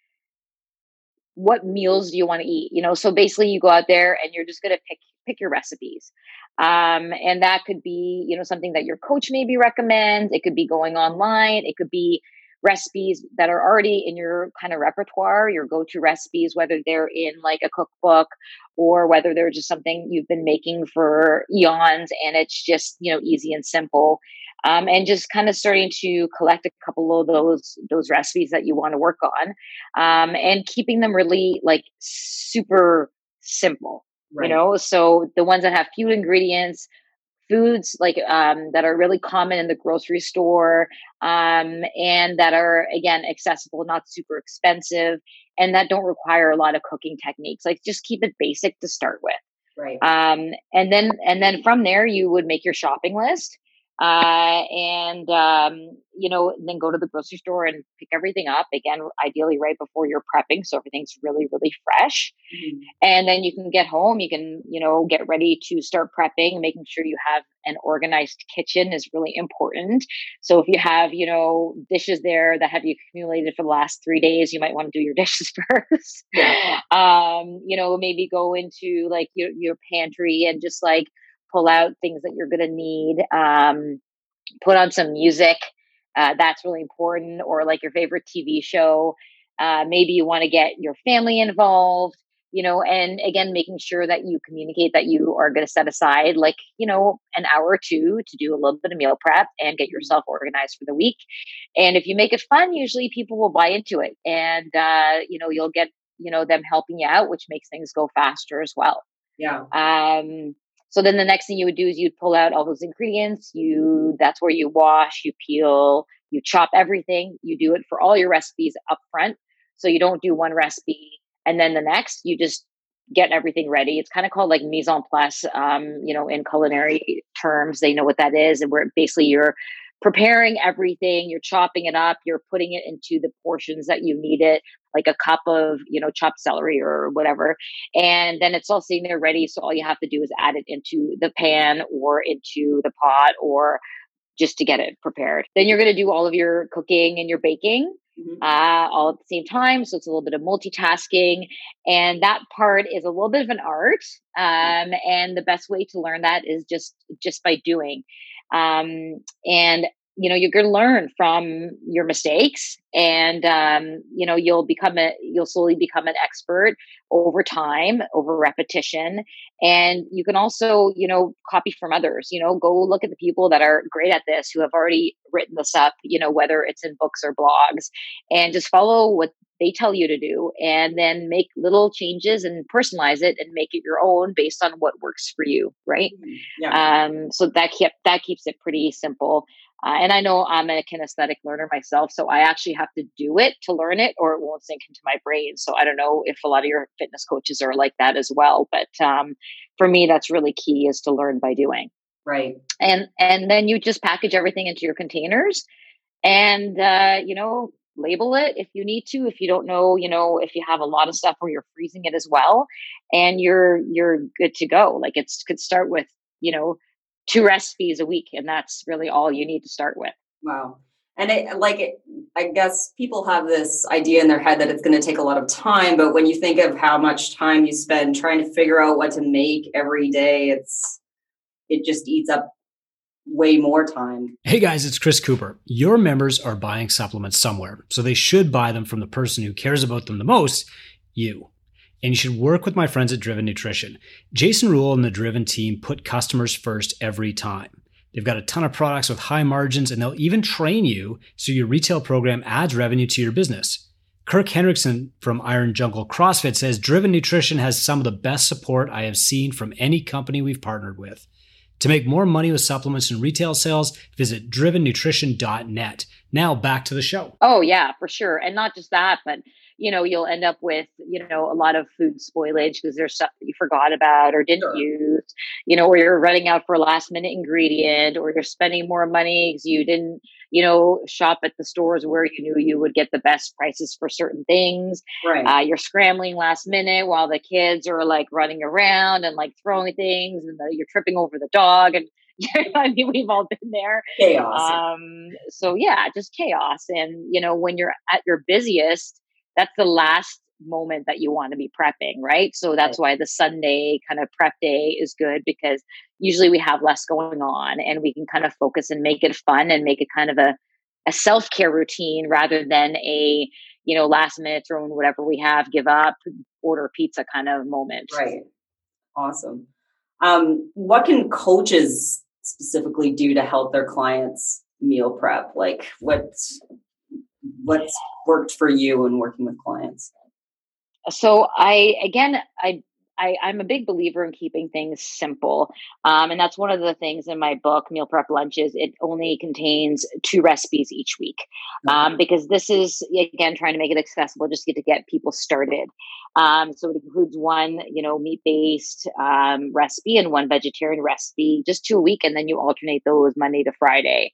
what 1.35 1.65
meals 1.65 2.11
do 2.11 2.17
you 2.17 2.27
want 2.27 2.43
to 2.43 2.49
eat 2.49 2.71
you 2.73 2.83
know 2.83 2.93
so 2.93 3.13
basically 3.13 3.49
you 3.49 3.61
go 3.61 3.69
out 3.69 3.85
there 3.87 4.19
and 4.23 4.35
you're 4.35 4.45
just 4.45 4.61
going 4.63 4.75
to 4.75 4.81
pick 4.89 4.99
pick 5.31 5.41
your 5.41 5.50
recipes. 5.50 6.12
Um, 6.59 7.12
and 7.25 7.43
that 7.43 7.65
could 7.65 7.82
be 7.82 8.25
you 8.29 8.37
know 8.37 8.43
something 8.43 8.73
that 8.73 8.85
your 8.85 8.97
coach 8.97 9.29
maybe 9.31 9.56
recommends. 9.56 10.32
It 10.32 10.43
could 10.43 10.55
be 10.55 10.67
going 10.67 10.97
online. 10.97 11.62
It 11.65 11.77
could 11.77 11.91
be 11.91 12.21
recipes 12.62 13.25
that 13.38 13.49
are 13.49 13.62
already 13.62 14.05
in 14.06 14.17
your 14.17 14.50
kind 14.61 14.73
of 14.73 14.81
repertoire 14.81 15.49
your 15.49 15.65
go-to 15.65 15.99
recipes 15.99 16.53
whether 16.55 16.81
they're 16.85 17.09
in 17.09 17.32
like 17.43 17.61
a 17.65 17.71
cookbook 17.71 18.29
or 18.77 19.06
whether 19.06 19.35
they're 19.35 19.50
just 19.50 19.69
something 19.69 20.06
you've 20.11 20.29
been 20.29 20.44
making 20.44 20.85
for 20.87 21.44
eons 21.55 22.11
and 22.25 22.37
it's 22.37 22.62
just 22.62 22.97
you 23.00 23.12
know 23.12 23.21
easy 23.23 23.53
and 23.53 23.65
simple. 23.65 24.19
Um, 24.62 24.88
and 24.88 25.06
just 25.06 25.31
kind 25.31 25.49
of 25.49 25.56
starting 25.56 25.91
to 26.00 26.29
collect 26.37 26.67
a 26.67 26.71
couple 26.85 27.19
of 27.19 27.26
those 27.26 27.79
those 27.88 28.11
recipes 28.11 28.50
that 28.50 28.67
you 28.67 28.76
want 28.76 28.93
to 28.93 28.99
work 28.99 29.17
on 29.23 29.55
um, 29.97 30.37
and 30.37 30.67
keeping 30.67 31.00
them 31.00 31.15
really 31.15 31.62
like 31.65 31.85
super 31.99 33.11
simple 33.41 34.05
right. 34.35 34.49
you 34.49 34.55
know 34.55 34.77
so 34.77 35.31
the 35.37 35.44
ones 35.44 35.62
that 35.62 35.73
have 35.73 35.87
few 35.94 36.09
ingredients 36.09 36.88
foods 37.49 37.97
like 37.99 38.17
um, 38.29 38.71
that 38.73 38.85
are 38.85 38.97
really 38.97 39.19
common 39.19 39.59
in 39.59 39.67
the 39.67 39.75
grocery 39.75 40.21
store 40.21 40.88
um, 41.21 41.82
and 41.97 42.38
that 42.38 42.55
are 42.55 42.87
again 42.97 43.25
accessible 43.29 43.85
not 43.85 44.09
super 44.09 44.38
expensive 44.38 45.19
and 45.59 45.75
that 45.75 45.88
don't 45.88 46.05
require 46.05 46.50
a 46.50 46.56
lot 46.56 46.75
of 46.75 46.82
cooking 46.82 47.17
techniques 47.25 47.67
like 47.67 47.81
just 47.85 48.05
keep 48.05 48.23
it 48.23 48.35
basic 48.38 48.79
to 48.81 48.88
start 48.88 49.21
with 49.23 49.35
right 49.77 49.99
um, 50.03 50.50
and 50.73 50.93
then 50.93 51.11
and 51.26 51.43
then 51.43 51.62
from 51.62 51.83
there 51.83 52.06
you 52.06 52.31
would 52.31 52.47
make 52.47 52.65
your 52.65 52.75
shopping 52.75 53.17
list 53.17 53.59
uh, 54.00 54.65
and 54.71 55.29
um, 55.29 55.91
you 56.21 56.29
know 56.29 56.55
then 56.65 56.79
go 56.79 56.91
to 56.91 56.99
the 56.99 57.07
grocery 57.07 57.39
store 57.39 57.65
and 57.65 57.83
pick 57.99 58.09
everything 58.13 58.47
up 58.49 58.67
again 58.75 58.99
ideally 59.25 59.59
right 59.61 59.77
before 59.79 60.07
you're 60.07 60.23
prepping 60.35 60.65
so 60.65 60.77
everything's 60.77 61.15
really 61.23 61.47
really 61.51 61.73
fresh 61.85 62.33
mm-hmm. 62.55 62.79
and 63.03 63.27
then 63.27 63.43
you 63.43 63.55
can 63.55 63.71
get 63.71 63.87
home 63.87 64.21
you 64.21 64.29
can 64.29 64.63
you 64.69 64.81
know 64.81 65.07
get 65.09 65.27
ready 65.27 65.59
to 65.63 65.81
start 65.83 66.11
prepping 66.19 66.61
making 66.61 66.85
sure 66.87 67.05
you 67.05 67.17
have 67.27 67.43
an 67.65 67.77
organized 67.83 68.45
kitchen 68.55 68.93
is 68.93 69.09
really 69.13 69.33
important 69.35 70.05
so 70.41 70.59
if 70.61 70.67
you 70.69 70.79
have 70.79 71.13
you 71.13 71.27
know 71.27 71.75
dishes 71.91 72.21
there 72.23 72.59
that 72.59 72.71
have 72.71 72.85
you 72.85 72.95
accumulated 72.95 73.53
for 73.57 73.63
the 73.63 73.69
last 73.69 74.01
three 74.05 74.21
days 74.21 74.53
you 74.53 74.61
might 74.61 74.75
want 74.75 74.91
to 74.91 74.99
do 74.99 75.03
your 75.03 75.15
dishes 75.17 75.53
first 75.71 76.25
yeah. 76.33 76.81
um 76.91 77.61
you 77.67 77.77
know 77.77 77.97
maybe 77.97 78.29
go 78.31 78.55
into 78.55 79.09
like 79.11 79.29
your, 79.35 79.51
your 79.57 79.77
pantry 79.93 80.47
and 80.49 80.61
just 80.63 80.83
like 80.83 81.07
pull 81.53 81.69
out 81.69 81.93
things 82.01 82.23
that 82.23 82.33
you're 82.37 82.49
going 82.49 82.69
to 82.69 82.75
need, 82.75 83.19
um, 83.33 84.01
put 84.65 84.77
on 84.77 84.91
some 84.91 85.13
music. 85.13 85.57
Uh, 86.21 86.35
that's 86.39 86.65
really 86.65 86.83
important, 86.83 87.41
or 87.47 87.65
like 87.65 87.83
your 87.83 87.93
favorite 87.93 88.25
TV 88.27 88.63
show. 88.63 89.15
Uh, 89.59 89.85
maybe 89.89 90.13
you 90.13 90.27
want 90.27 90.43
to 90.43 90.49
get 90.51 90.73
your 90.79 90.95
family 91.05 91.41
involved, 91.41 92.17
you 92.53 92.63
know, 92.63 92.83
and 92.83 93.21
again, 93.27 93.53
making 93.53 93.79
sure 93.79 94.07
that 94.07 94.21
you 94.27 94.39
communicate 94.47 94.93
that 94.93 95.07
you 95.07 95.37
are 95.39 95.51
going 95.51 95.67
to 95.67 95.71
set 95.71 95.89
aside 95.89 96.37
like, 96.37 96.57
you 96.79 96.87
know, 96.87 97.21
an 97.37 97.45
hour 97.55 97.67
or 97.67 97.79
two 97.83 98.21
to 98.27 98.37
do 98.39 98.53
a 98.55 98.61
little 98.61 98.79
bit 98.83 98.93
of 98.93 98.99
meal 98.99 99.17
prep 99.21 99.47
and 99.61 99.79
get 99.79 99.89
yourself 99.89 100.25
organized 100.27 100.77
for 100.79 100.85
the 100.87 100.95
week. 100.95 101.17
And 101.77 101.97
if 101.97 102.07
you 102.07 102.17
make 102.17 102.33
it 102.33 102.43
fun, 102.49 102.73
usually 102.75 103.11
people 103.15 103.39
will 103.39 103.51
buy 103.53 103.69
into 103.69 104.01
it 104.01 104.17
and, 104.27 104.75
uh, 104.75 105.21
you 105.29 105.39
know, 105.39 105.51
you'll 105.51 105.71
get, 105.71 105.89
you 106.19 106.31
know, 106.31 106.45
them 106.45 106.63
helping 106.63 106.99
you 106.99 107.09
out, 107.09 107.31
which 107.31 107.47
makes 107.49 107.69
things 107.69 107.93
go 107.93 108.11
faster 108.15 108.61
as 108.61 108.73
well. 108.77 109.03
Yeah. 109.39 109.65
Um, 109.73 110.55
so 110.91 111.03
then 111.03 111.17
the 111.17 111.25
next 111.25 111.47
thing 111.47 111.57
you 111.57 111.67
would 111.67 111.77
do 111.77 111.87
is 111.87 111.99
you'd 111.99 112.17
pull 112.17 112.35
out 112.35 112.53
all 112.53 112.65
those 112.65 112.83
ingredients. 112.83 113.53
You 113.55 114.17
that's 114.19 114.43
where 114.43 114.51
you 114.51 114.69
wash, 114.69 115.23
you 115.25 115.33
peel, 115.47 116.05
you 116.31 116.41
chop 116.45 116.71
everything. 116.75 117.39
You 117.43 117.57
do 117.57 117.75
it 117.75 117.83
for 117.89 118.01
all 118.01 118.17
your 118.17 118.29
recipes 118.29 118.75
up 118.91 118.99
front. 119.11 119.37
So 119.77 119.89
you 119.89 119.99
don't 119.99 120.21
do 120.21 120.35
one 120.35 120.53
recipe 120.53 121.21
and 121.47 121.59
then 121.59 121.75
the 121.75 121.81
next. 121.81 122.21
You 122.25 122.37
just 122.37 122.67
get 123.15 123.31
everything 123.33 123.71
ready. 123.71 123.99
It's 123.99 124.11
kind 124.11 124.27
of 124.27 124.33
called 124.33 124.51
like 124.51 124.63
mise 124.63 124.89
en 124.89 125.03
place, 125.09 125.45
um, 125.55 126.01
you 126.05 126.13
know, 126.13 126.29
in 126.29 126.45
culinary 126.45 127.25
terms. 127.41 127.81
They 127.81 127.93
know 127.93 128.05
what 128.05 128.19
that 128.19 128.35
is, 128.35 128.61
and 128.61 128.71
where 128.71 128.91
basically 128.95 129.27
you're 129.27 129.55
preparing 130.02 130.56
everything 130.64 131.29
you're 131.29 131.41
chopping 131.41 131.87
it 131.87 131.94
up 131.94 132.19
you're 132.25 132.43
putting 132.50 132.73
it 132.73 132.82
into 132.87 133.20
the 133.20 133.31
portions 133.43 133.87
that 133.87 134.02
you 134.02 134.19
need 134.20 134.41
it 134.41 134.62
like 134.94 135.06
a 135.06 135.14
cup 135.23 135.41
of 135.47 135.79
you 135.88 136.00
know 136.00 136.11
chopped 136.11 136.41
celery 136.41 136.81
or 136.81 137.11
whatever 137.12 137.56
and 137.94 138.41
then 138.41 138.55
it's 138.55 138.70
all 138.70 138.81
sitting 138.81 139.02
there 139.02 139.19
ready 139.19 139.47
so 139.47 139.61
all 139.61 139.75
you 139.75 139.85
have 139.85 139.99
to 139.99 140.08
do 140.08 140.23
is 140.23 140.31
add 140.38 140.56
it 140.56 140.64
into 140.67 141.17
the 141.20 141.31
pan 141.37 141.82
or 141.93 142.20
into 142.25 142.81
the 142.82 142.93
pot 143.02 143.32
or 143.41 143.81
just 144.41 144.56
to 144.56 144.64
get 144.64 144.81
it 144.81 144.99
prepared. 145.02 145.47
Then 145.55 145.69
you're 145.69 145.76
going 145.76 145.94
to 145.94 146.02
do 146.02 146.11
all 146.11 146.26
of 146.26 146.32
your 146.32 146.67
cooking 146.73 147.19
and 147.19 147.29
your 147.29 147.38
baking 147.38 147.94
mm-hmm. 148.19 148.43
uh, 148.43 148.88
all 148.91 149.11
at 149.11 149.17
the 149.19 149.37
same 149.37 149.44
time 149.44 149.85
so 149.85 149.97
it's 149.97 150.06
a 150.06 150.11
little 150.11 150.23
bit 150.23 150.35
of 150.35 150.41
multitasking 150.41 151.47
and 151.87 152.23
that 152.23 152.41
part 152.55 152.87
is 152.93 153.05
a 153.05 153.11
little 153.11 153.31
bit 153.31 153.44
of 153.44 153.50
an 153.50 153.61
art 153.61 154.02
um, 154.38 154.93
and 155.06 155.37
the 155.37 155.43
best 155.43 155.69
way 155.69 155.85
to 155.91 156.00
learn 156.00 156.23
that 156.23 156.43
is 156.47 156.64
just 156.69 156.94
just 157.23 157.43
by 157.43 157.61
doing 157.64 158.02
um, 158.52 159.20
and 159.44 159.87
you 160.17 160.29
know 160.29 160.35
you're 160.35 160.50
going 160.50 160.67
to 160.67 160.70
learn 160.70 161.08
from 161.17 161.70
your 161.87 162.05
mistakes 162.05 162.76
and 162.94 163.44
um, 163.44 164.02
you 164.14 164.26
know 164.26 164.37
you'll 164.37 164.67
become 164.67 164.99
a 164.99 165.14
you'll 165.23 165.47
slowly 165.47 165.75
become 165.75 166.06
an 166.06 166.14
expert 166.23 166.76
over 167.11 167.43
time 167.43 168.02
over 168.14 168.37
repetition. 168.37 169.25
And 169.62 170.05
you 170.12 170.25
can 170.25 170.37
also 170.37 170.93
you 170.94 171.08
know 171.08 171.35
copy 171.49 171.75
from 171.79 171.93
others 171.93 172.29
you 172.31 172.41
know 172.41 172.56
go 172.58 172.82
look 172.82 173.05
at 173.05 173.11
the 173.11 173.17
people 173.17 173.49
that 173.49 173.62
are 173.62 173.85
great 173.91 174.12
at 174.12 174.23
this 174.26 174.50
who 174.50 174.61
have 174.61 174.73
already 174.75 175.17
written 175.32 175.55
this 175.56 175.75
up 175.75 175.94
you 176.02 176.19
know 176.19 176.31
whether 176.31 176.62
it's 176.62 176.85
in 176.85 176.97
books 176.99 177.23
or 177.25 177.35
blogs 177.35 177.91
and 178.31 178.52
just 178.52 178.69
follow 178.69 179.11
what 179.11 179.32
they 179.61 179.73
tell 179.75 179.95
you 179.95 180.09
to 180.09 180.19
do 180.19 180.51
and 180.61 180.99
then 180.99 181.29
make 181.29 181.49
little 181.57 181.91
changes 181.93 182.45
and 182.45 182.65
personalize 182.75 183.23
it 183.23 183.37
and 183.39 183.53
make 183.53 183.71
it 183.73 183.83
your 183.85 184.01
own 184.03 184.33
based 184.35 184.65
on 184.65 184.73
what 184.79 185.01
works 185.01 185.33
for 185.37 185.45
you 185.45 185.73
right 185.87 186.12
mm-hmm. 186.19 186.35
yeah. 186.59 187.05
um, 187.05 187.31
so 187.31 187.51
that 187.55 187.71
kept 187.79 187.97
that 188.05 188.23
keeps 188.23 188.47
it 188.47 188.59
pretty 188.61 188.91
simple 188.91 189.47
uh, 189.83 189.97
and 190.01 190.12
I 190.12 190.21
know 190.21 190.45
I'm 190.45 190.69
a 190.69 190.83
kinesthetic 190.83 191.37
learner 191.43 191.69
myself, 191.73 192.12
so 192.12 192.29
I 192.29 192.41
actually 192.41 192.75
have 192.75 192.93
to 192.99 193.05
do 193.17 193.39
it 193.39 193.55
to 193.62 193.73
learn 193.73 193.99
it, 193.99 194.15
or 194.19 194.35
it 194.35 194.43
won't 194.43 194.62
sink 194.62 194.83
into 194.89 195.01
my 195.05 195.15
brain. 195.25 195.57
So 195.57 195.75
I 195.75 195.85
don't 195.85 195.97
know 195.97 196.23
if 196.27 196.39
a 196.45 196.49
lot 196.49 196.65
of 196.65 196.67
your 196.67 196.89
fitness 196.99 197.25
coaches 197.25 197.62
are 197.62 197.75
like 197.75 197.95
that 197.99 198.17
as 198.17 198.31
well. 198.35 198.69
But 198.71 198.89
um, 199.05 199.35
for 199.79 199.89
me, 199.89 200.07
that's 200.07 200.31
really 200.31 200.52
key 200.52 200.87
is 200.87 201.00
to 201.02 201.14
learn 201.14 201.38
by 201.38 201.55
doing. 201.55 201.88
Right. 202.26 202.57
And 202.79 203.09
and 203.19 203.50
then 203.50 203.69
you 203.69 203.81
just 203.81 204.02
package 204.02 204.35
everything 204.35 204.67
into 204.67 204.83
your 204.83 204.95
containers, 204.95 205.64
and 206.23 206.79
uh, 206.79 207.21
you 207.25 207.35
know 207.35 207.71
label 207.97 208.35
it 208.35 208.54
if 208.56 208.68
you 208.73 208.85
need 208.85 209.02
to 209.02 209.26
if 209.26 209.40
you 209.40 209.49
don't 209.49 209.66
know 209.66 209.97
you 209.97 210.09
know 210.09 210.38
if 210.38 210.54
you 210.54 210.64
have 210.66 210.80
a 210.80 210.85
lot 210.85 211.09
of 211.09 211.14
stuff 211.14 211.37
where 211.40 211.50
you're 211.50 211.66
freezing 211.75 212.02
it 212.04 212.14
as 212.14 212.26
well 212.30 212.66
and 213.12 213.40
you're 213.40 213.78
you're 213.90 214.18
good 214.38 214.54
to 214.54 214.66
go. 214.66 214.99
Like 215.00 215.16
it's 215.16 215.42
could 215.42 215.61
start 215.61 215.88
with 215.88 216.06
you 216.40 216.52
know 216.52 216.76
two 217.28 217.44
recipes 217.44 218.00
a 218.00 218.06
week 218.06 218.28
and 218.32 218.47
that's 218.47 218.85
really 218.87 219.09
all 219.09 219.30
you 219.32 219.47
need 219.47 219.61
to 219.61 219.68
start 219.68 219.97
with. 219.97 220.14
Wow. 220.42 220.78
And 221.16 221.30
it, 221.30 221.59
like 221.59 221.80
it, 221.80 222.00
i 222.35 222.49
guess 222.49 222.92
people 222.97 223.26
have 223.26 223.47
this 223.47 223.87
idea 223.90 224.23
in 224.23 224.28
their 224.28 224.38
head 224.38 224.59
that 224.59 224.68
it's 224.68 224.80
going 224.80 224.99
to 224.99 225.04
take 225.04 225.18
a 225.18 225.23
lot 225.23 225.37
of 225.37 225.47
time 225.49 225.99
but 225.99 226.14
when 226.14 226.25
you 226.25 226.40
think 226.40 226.59
of 226.59 226.78
how 226.78 226.97
much 226.97 227.37
time 227.37 227.66
you 227.66 227.73
spend 227.73 228.16
trying 228.16 228.42
to 228.42 228.50
figure 228.54 228.80
out 228.80 228.97
what 228.97 229.11
to 229.11 229.20
make 229.20 229.68
every 229.75 230.09
day 230.09 230.49
it's 230.49 231.00
it 231.68 231.85
just 231.85 232.09
eats 232.09 232.30
up 232.30 232.54
way 233.31 233.57
more 233.57 233.87
time 233.87 234.37
hey 234.45 234.59
guys 234.59 234.85
it's 234.85 234.99
chris 234.99 235.21
cooper 235.21 235.59
your 235.65 235.97
members 235.97 236.39
are 236.39 236.57
buying 236.57 236.89
supplements 236.89 237.39
somewhere 237.39 237.85
so 237.91 238.03
they 238.03 238.15
should 238.15 238.51
buy 238.51 238.73
them 238.73 238.85
from 238.85 239.01
the 239.01 239.07
person 239.07 239.45
who 239.45 239.53
cares 239.53 239.83
about 239.83 240.07
them 240.07 240.19
the 240.19 240.25
most 240.25 240.69
you 241.15 241.51
and 242.03 242.13
you 242.13 242.17
should 242.17 242.37
work 242.37 242.65
with 242.65 242.77
my 242.77 242.87
friends 242.87 243.13
at 243.13 243.21
Driven 243.21 243.45
Nutrition. 243.45 243.99
Jason 244.33 244.71
Rule 244.71 244.93
and 244.93 245.05
the 245.05 245.11
Driven 245.11 245.45
team 245.45 245.81
put 245.81 246.05
customers 246.05 246.55
first 246.55 246.95
every 247.01 247.33
time. 247.33 247.69
They've 248.15 248.25
got 248.25 248.37
a 248.37 248.43
ton 248.43 248.65
of 248.65 248.73
products 248.73 249.09
with 249.09 249.19
high 249.19 249.45
margins, 249.45 249.91
and 249.91 250.01
they'll 250.03 250.21
even 250.21 250.43
train 250.43 250.85
you 250.85 251.21
so 251.37 251.53
your 251.53 251.67
retail 251.67 252.01
program 252.01 252.43
adds 252.45 252.75
revenue 252.75 253.07
to 253.07 253.23
your 253.23 253.33
business. 253.33 253.89
Kirk 254.25 254.47
Hendrickson 254.47 255.11
from 255.21 255.41
Iron 255.43 255.75
Jungle 255.75 256.07
CrossFit 256.07 256.57
says 256.57 256.79
Driven 256.79 257.13
Nutrition 257.13 257.59
has 257.59 257.81
some 257.81 257.99
of 257.99 258.05
the 258.05 258.13
best 258.13 258.49
support 258.49 258.91
I 258.91 259.03
have 259.03 259.17
seen 259.17 259.53
from 259.53 259.75
any 259.79 260.01
company 260.01 260.43
we've 260.43 260.63
partnered 260.63 260.99
with. 260.99 261.27
To 261.81 261.89
make 261.89 262.07
more 262.07 262.27
money 262.27 262.53
with 262.53 262.61
supplements 262.61 263.11
and 263.11 263.21
retail 263.21 263.55
sales, 263.55 263.97
visit 264.17 264.51
drivennutrition.net. 264.51 266.07
Now 266.33 266.55
back 266.55 266.85
to 266.87 266.95
the 266.95 267.03
show. 267.03 267.37
Oh, 267.41 267.61
yeah, 267.61 267.93
for 267.99 268.09
sure. 268.09 268.37
And 268.37 268.55
not 268.55 268.75
just 268.75 268.91
that, 268.91 269.21
but 269.25 269.41
you 269.81 269.91
know, 269.91 270.05
you'll 270.05 270.27
end 270.27 270.45
up 270.45 270.59
with, 270.61 270.87
you 270.99 271.27
know, 271.27 271.51
a 271.51 271.55
lot 271.55 271.75
of 271.75 271.87
food 271.97 272.19
spoilage 272.19 272.75
because 272.83 272.97
there's 272.97 273.15
stuff 273.15 273.31
that 273.41 273.47
you 273.47 273.55
forgot 273.57 273.95
about 273.95 274.35
or 274.35 274.45
didn't 274.45 274.61
sure. 274.61 274.77
use, 274.77 275.35
you 275.65 275.75
know, 275.75 275.87
or 275.87 275.97
you're 275.97 276.21
running 276.21 276.49
out 276.49 276.65
for 276.67 276.75
a 276.75 276.79
last 276.79 277.11
minute 277.11 277.33
ingredient 277.33 278.19
or 278.19 278.31
you're 278.31 278.43
spending 278.43 278.87
more 278.87 279.07
money 279.07 279.53
because 279.55 279.65
you 279.65 279.87
didn't, 279.87 280.21
you 280.51 280.63
know, 280.63 281.01
shop 281.09 281.39
at 281.45 281.55
the 281.57 281.65
stores 281.65 282.05
where 282.05 282.27
you 282.27 282.43
knew 282.43 282.57
you 282.59 282.79
would 282.79 282.93
get 282.93 283.09
the 283.11 283.19
best 283.21 283.57
prices 283.57 283.97
for 283.99 284.11
certain 284.11 284.45
things. 284.45 285.03
Right. 285.27 285.47
Uh, 285.47 285.61
you're 285.61 285.79
scrambling 285.79 286.37
last 286.37 286.67
minute 286.67 287.07
while 287.07 287.31
the 287.31 287.39
kids 287.39 287.87
are 287.87 288.05
like 288.05 288.27
running 288.31 288.63
around 288.63 289.25
and 289.25 289.35
like 289.35 289.55
throwing 289.63 289.95
things 289.95 290.45
and 290.45 290.59
the, 290.59 290.69
you're 290.73 290.87
tripping 290.91 291.17
over 291.17 291.39
the 291.39 291.49
dog 291.53 291.95
and 291.95 292.07
I 292.75 292.88
mean, 292.88 293.09
we've 293.09 293.28
all 293.28 293.47
been 293.49 293.70
there. 293.70 294.02
Chaos. 294.18 294.70
Um, 294.70 295.28
so 295.49 295.75
yeah, 295.75 296.06
just 296.14 296.35
chaos. 296.35 296.85
And 296.88 297.26
you 297.30 297.40
know, 297.40 297.54
when 297.54 297.76
you're 297.78 297.94
at 298.12 298.23
your 298.26 298.42
busiest, 298.47 299.20
that's 299.56 299.73
the 299.76 299.85
last 299.85 300.40
moment 300.66 301.04
that 301.06 301.20
you 301.20 301.32
want 301.32 301.52
to 301.52 301.56
be 301.56 301.70
prepping, 301.80 302.16
right? 302.23 302.54
So 302.54 302.76
that's 302.76 302.99
why 302.99 303.16
the 303.16 303.26
Sunday 303.26 303.99
kind 304.09 304.20
of 304.20 304.28
prep 304.38 304.52
day 304.61 304.97
is 305.00 305.14
good 305.18 305.42
because 305.47 305.82
usually 306.18 306.50
we 306.50 306.59
have 306.59 306.82
less 306.82 307.04
going 307.04 307.40
on 307.40 307.80
and 307.80 308.02
we 308.02 308.12
can 308.12 308.26
kind 308.26 308.44
of 308.44 308.52
focus 308.54 308.90
and 308.90 309.00
make 309.00 309.23
it 309.23 309.35
fun 309.35 309.70
and 309.70 309.85
make 309.85 310.00
it 310.00 310.09
kind 310.14 310.30
of 310.30 310.38
a, 310.38 310.54
a 311.09 311.12
self-care 311.12 311.73
routine 311.73 312.28
rather 312.28 312.64
than 312.68 312.97
a, 312.97 313.49
you 313.85 313.97
know, 313.97 314.06
last 314.06 314.38
minute 314.38 314.64
throwing 314.66 314.90
whatever 314.90 315.25
we 315.25 315.38
have, 315.38 315.73
give 315.73 315.87
up, 315.87 316.16
order 316.62 316.90
pizza 316.94 317.25
kind 317.32 317.49
of 317.49 317.66
moment. 317.66 318.11
Right. 318.14 318.42
Awesome. 319.16 319.66
Um, 320.23 320.70
what 320.75 321.06
can 321.06 321.30
coaches 321.30 322.23
specifically 322.42 323.12
do 323.12 323.35
to 323.35 323.42
help 323.42 323.73
their 323.73 323.87
clients 323.87 324.62
meal 324.80 325.11
prep? 325.11 325.52
Like 325.54 325.90
what's 326.00 326.61
what's 327.64 327.99
worked 328.26 328.52
for 328.52 328.68
you 328.68 329.06
in 329.06 329.18
working 329.18 329.47
with 329.47 329.59
clients? 329.59 330.12
So 331.09 331.49
I 331.56 331.94
again 332.04 332.40
I 332.59 332.82
I, 333.21 333.37
am 333.43 333.61
a 333.61 333.65
big 333.65 333.87
believer 333.87 334.25
in 334.25 334.33
keeping 334.33 334.69
things 334.69 335.03
simple. 335.03 335.73
Um, 336.05 336.31
and 336.31 336.41
that's 336.41 336.57
one 336.57 336.71
of 336.71 336.81
the 336.81 336.95
things 336.95 337.29
in 337.29 337.39
my 337.39 337.55
book, 337.62 337.91
Meal 337.91 338.07
Prep 338.07 338.31
Lunches. 338.31 338.73
It 338.75 338.95
only 339.00 339.37
contains 339.41 340.07
two 340.23 340.41
recipes 340.41 340.91
each 340.91 341.17
week 341.21 341.37
um, 341.89 342.17
because 342.17 342.49
this 342.49 342.71
is, 342.71 343.03
again, 343.35 343.55
trying 343.57 343.75
to 343.75 343.79
make 343.79 343.91
it 343.91 343.99
accessible 343.99 344.49
just 344.49 344.65
to 344.65 344.73
get, 344.73 344.81
to 344.81 344.91
get 344.91 345.07
people 345.07 345.33
started. 345.33 345.89
Um, 346.37 346.73
so 346.73 346.91
it 346.91 347.03
includes 347.05 347.37
one, 347.37 347.81
you 347.93 348.03
know, 348.03 348.19
meat 348.19 348.41
based 348.45 349.09
um, 349.21 349.73
recipe 349.75 350.17
and 350.17 350.31
one 350.31 350.49
vegetarian 350.49 351.03
recipe, 351.03 351.62
just 351.67 351.85
two 351.85 351.99
a 351.99 352.00
week. 352.00 352.25
And 352.25 352.37
then 352.37 352.49
you 352.49 352.59
alternate 352.59 353.03
those 353.05 353.35
Monday 353.37 353.65
to 353.65 353.73
Friday. 353.79 354.33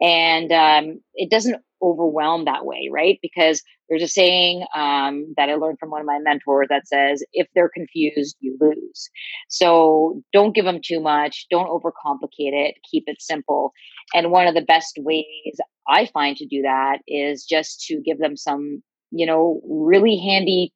And 0.00 0.52
um, 0.52 1.00
it 1.14 1.30
doesn't 1.30 1.62
overwhelm 1.82 2.46
that 2.46 2.64
way, 2.64 2.88
right? 2.90 3.18
Because 3.22 3.62
there's 3.88 4.02
a 4.02 4.08
saying 4.08 4.64
um, 4.74 5.34
that 5.36 5.50
I 5.50 5.54
learned 5.54 5.78
from 5.78 5.90
one 5.90 6.00
of 6.00 6.06
my 6.06 6.18
mentors 6.18 6.68
that 6.70 6.88
says, 6.88 7.22
if 7.32 7.46
they're 7.54 7.68
confused, 7.68 8.36
you 8.40 8.56
lose. 8.60 9.10
So 9.48 10.22
don't 10.32 10.54
give 10.54 10.64
them 10.64 10.80
too 10.82 11.00
much. 11.00 11.46
Don't 11.50 11.68
overcomplicate 11.68 12.52
it. 12.52 12.76
Keep 12.90 13.04
it 13.06 13.20
simple. 13.20 13.72
And 14.14 14.30
one 14.30 14.46
of 14.46 14.54
the 14.54 14.62
best 14.62 14.98
ways 14.98 15.58
I 15.86 16.06
find 16.06 16.36
to 16.38 16.46
do 16.46 16.62
that 16.62 16.98
is 17.06 17.44
just 17.44 17.84
to 17.86 18.00
give 18.00 18.18
them 18.18 18.36
some, 18.36 18.82
you 19.10 19.26
know, 19.26 19.60
really 19.68 20.16
handy 20.16 20.72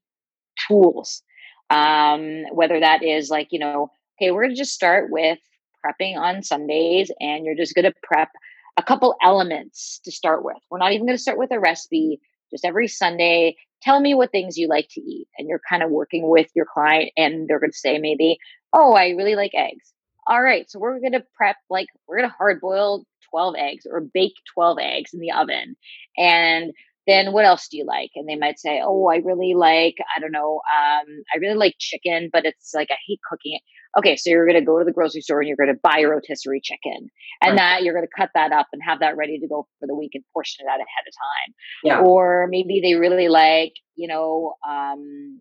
tools. 0.69 1.23
Um, 1.71 2.45
whether 2.53 2.81
that 2.81 3.03
is 3.03 3.31
like, 3.31 3.49
you 3.51 3.59
know, 3.59 3.91
okay, 4.21 4.31
we're 4.31 4.43
going 4.43 4.55
to 4.55 4.61
just 4.61 4.75
start 4.75 5.11
with 5.11 5.39
prepping 5.85 6.17
on 6.17 6.43
Sundays 6.43 7.11
and 7.21 7.45
you're 7.45 7.55
just 7.55 7.75
going 7.75 7.85
to 7.85 7.95
prep 8.03 8.29
a 8.79 8.83
couple 8.83 9.17
elements 9.23 10.01
to 10.05 10.13
start 10.13 10.45
with. 10.45 10.57
We're 10.71 10.79
not 10.79 10.93
even 10.93 11.05
going 11.05 11.17
to 11.17 11.23
start 11.23 11.37
with 11.39 11.51
a 11.51 11.59
recipe. 11.59 12.21
Just 12.51 12.65
every 12.65 12.89
Sunday, 12.89 13.57
tell 13.83 14.01
me 14.01 14.15
what 14.15 14.31
things 14.31 14.57
you 14.57 14.69
like 14.69 14.89
to 14.93 15.01
eat. 15.01 15.27
And 15.37 15.49
you're 15.49 15.61
kind 15.69 15.83
of 15.83 15.91
working 15.91 16.29
with 16.29 16.47
your 16.55 16.65
client, 16.73 17.11
and 17.17 17.49
they're 17.49 17.59
going 17.61 17.73
to 17.73 17.77
say 17.77 17.99
maybe, 17.99 18.39
Oh, 18.73 18.95
I 18.95 19.11
really 19.11 19.35
like 19.35 19.53
eggs. 19.55 19.93
All 20.27 20.43
right. 20.43 20.71
So 20.71 20.79
we're 20.79 21.01
going 21.01 21.13
to 21.13 21.25
prep, 21.35 21.57
like, 21.69 21.89
we're 22.07 22.19
going 22.19 22.29
to 22.29 22.35
hard 22.37 22.61
boil 22.61 23.05
12 23.31 23.55
eggs 23.59 23.87
or 23.91 24.01
bake 24.01 24.35
12 24.55 24.79
eggs 24.81 25.13
in 25.13 25.21
the 25.21 25.33
oven. 25.33 25.77
And 26.17 26.73
then 27.07 27.33
what 27.33 27.47
else 27.47 27.69
do 27.69 27.79
you 27.79 27.85
like? 27.85 28.11
And 28.15 28.29
they 28.29 28.37
might 28.37 28.61
say, 28.61 28.81
Oh, 28.85 29.07
I 29.09 29.17
really 29.17 29.55
like, 29.55 29.97
I 30.15 30.21
don't 30.21 30.33
know, 30.33 30.61
um, 30.71 31.07
I 31.35 31.39
really 31.39 31.57
like 31.57 31.75
chicken, 31.79 32.29
but 32.33 32.45
it's 32.45 32.75
like 32.75 32.89
I 32.91 32.97
hate 33.07 33.21
cooking 33.29 33.55
it 33.55 33.63
okay, 33.97 34.17
so 34.17 34.31
you're 34.31 34.47
going 34.47 34.59
to 34.59 34.65
go 34.65 34.79
to 34.79 34.85
the 34.85 34.93
grocery 34.93 35.21
store 35.21 35.41
and 35.41 35.49
you're 35.49 35.57
going 35.57 35.75
to 35.75 35.81
buy 35.83 36.01
a 36.01 36.09
rotisserie 36.09 36.61
chicken, 36.63 37.09
and 37.43 37.53
right. 37.53 37.57
that 37.57 37.83
you're 37.83 37.95
going 37.95 38.07
to 38.07 38.21
cut 38.21 38.31
that 38.35 38.53
up 38.53 38.67
and 38.73 38.83
have 38.85 39.01
that 39.01 39.17
ready 39.17 39.39
to 39.39 39.49
go 39.49 39.67
for 39.81 39.87
the 39.87 39.95
week 39.95 40.13
and 40.15 40.25
portion 40.33 40.67
it 40.67 40.71
out 40.71 40.81
ahead 40.81 41.07
of 41.07 41.15
time. 41.15 41.55
Yeah. 41.85 42.01
Or 42.01 42.47
maybe 42.51 42.81
they 42.83 42.95
really 42.95 43.29
like, 43.29 43.73
you 43.97 44.09
know, 44.09 44.55
um, 44.69 45.41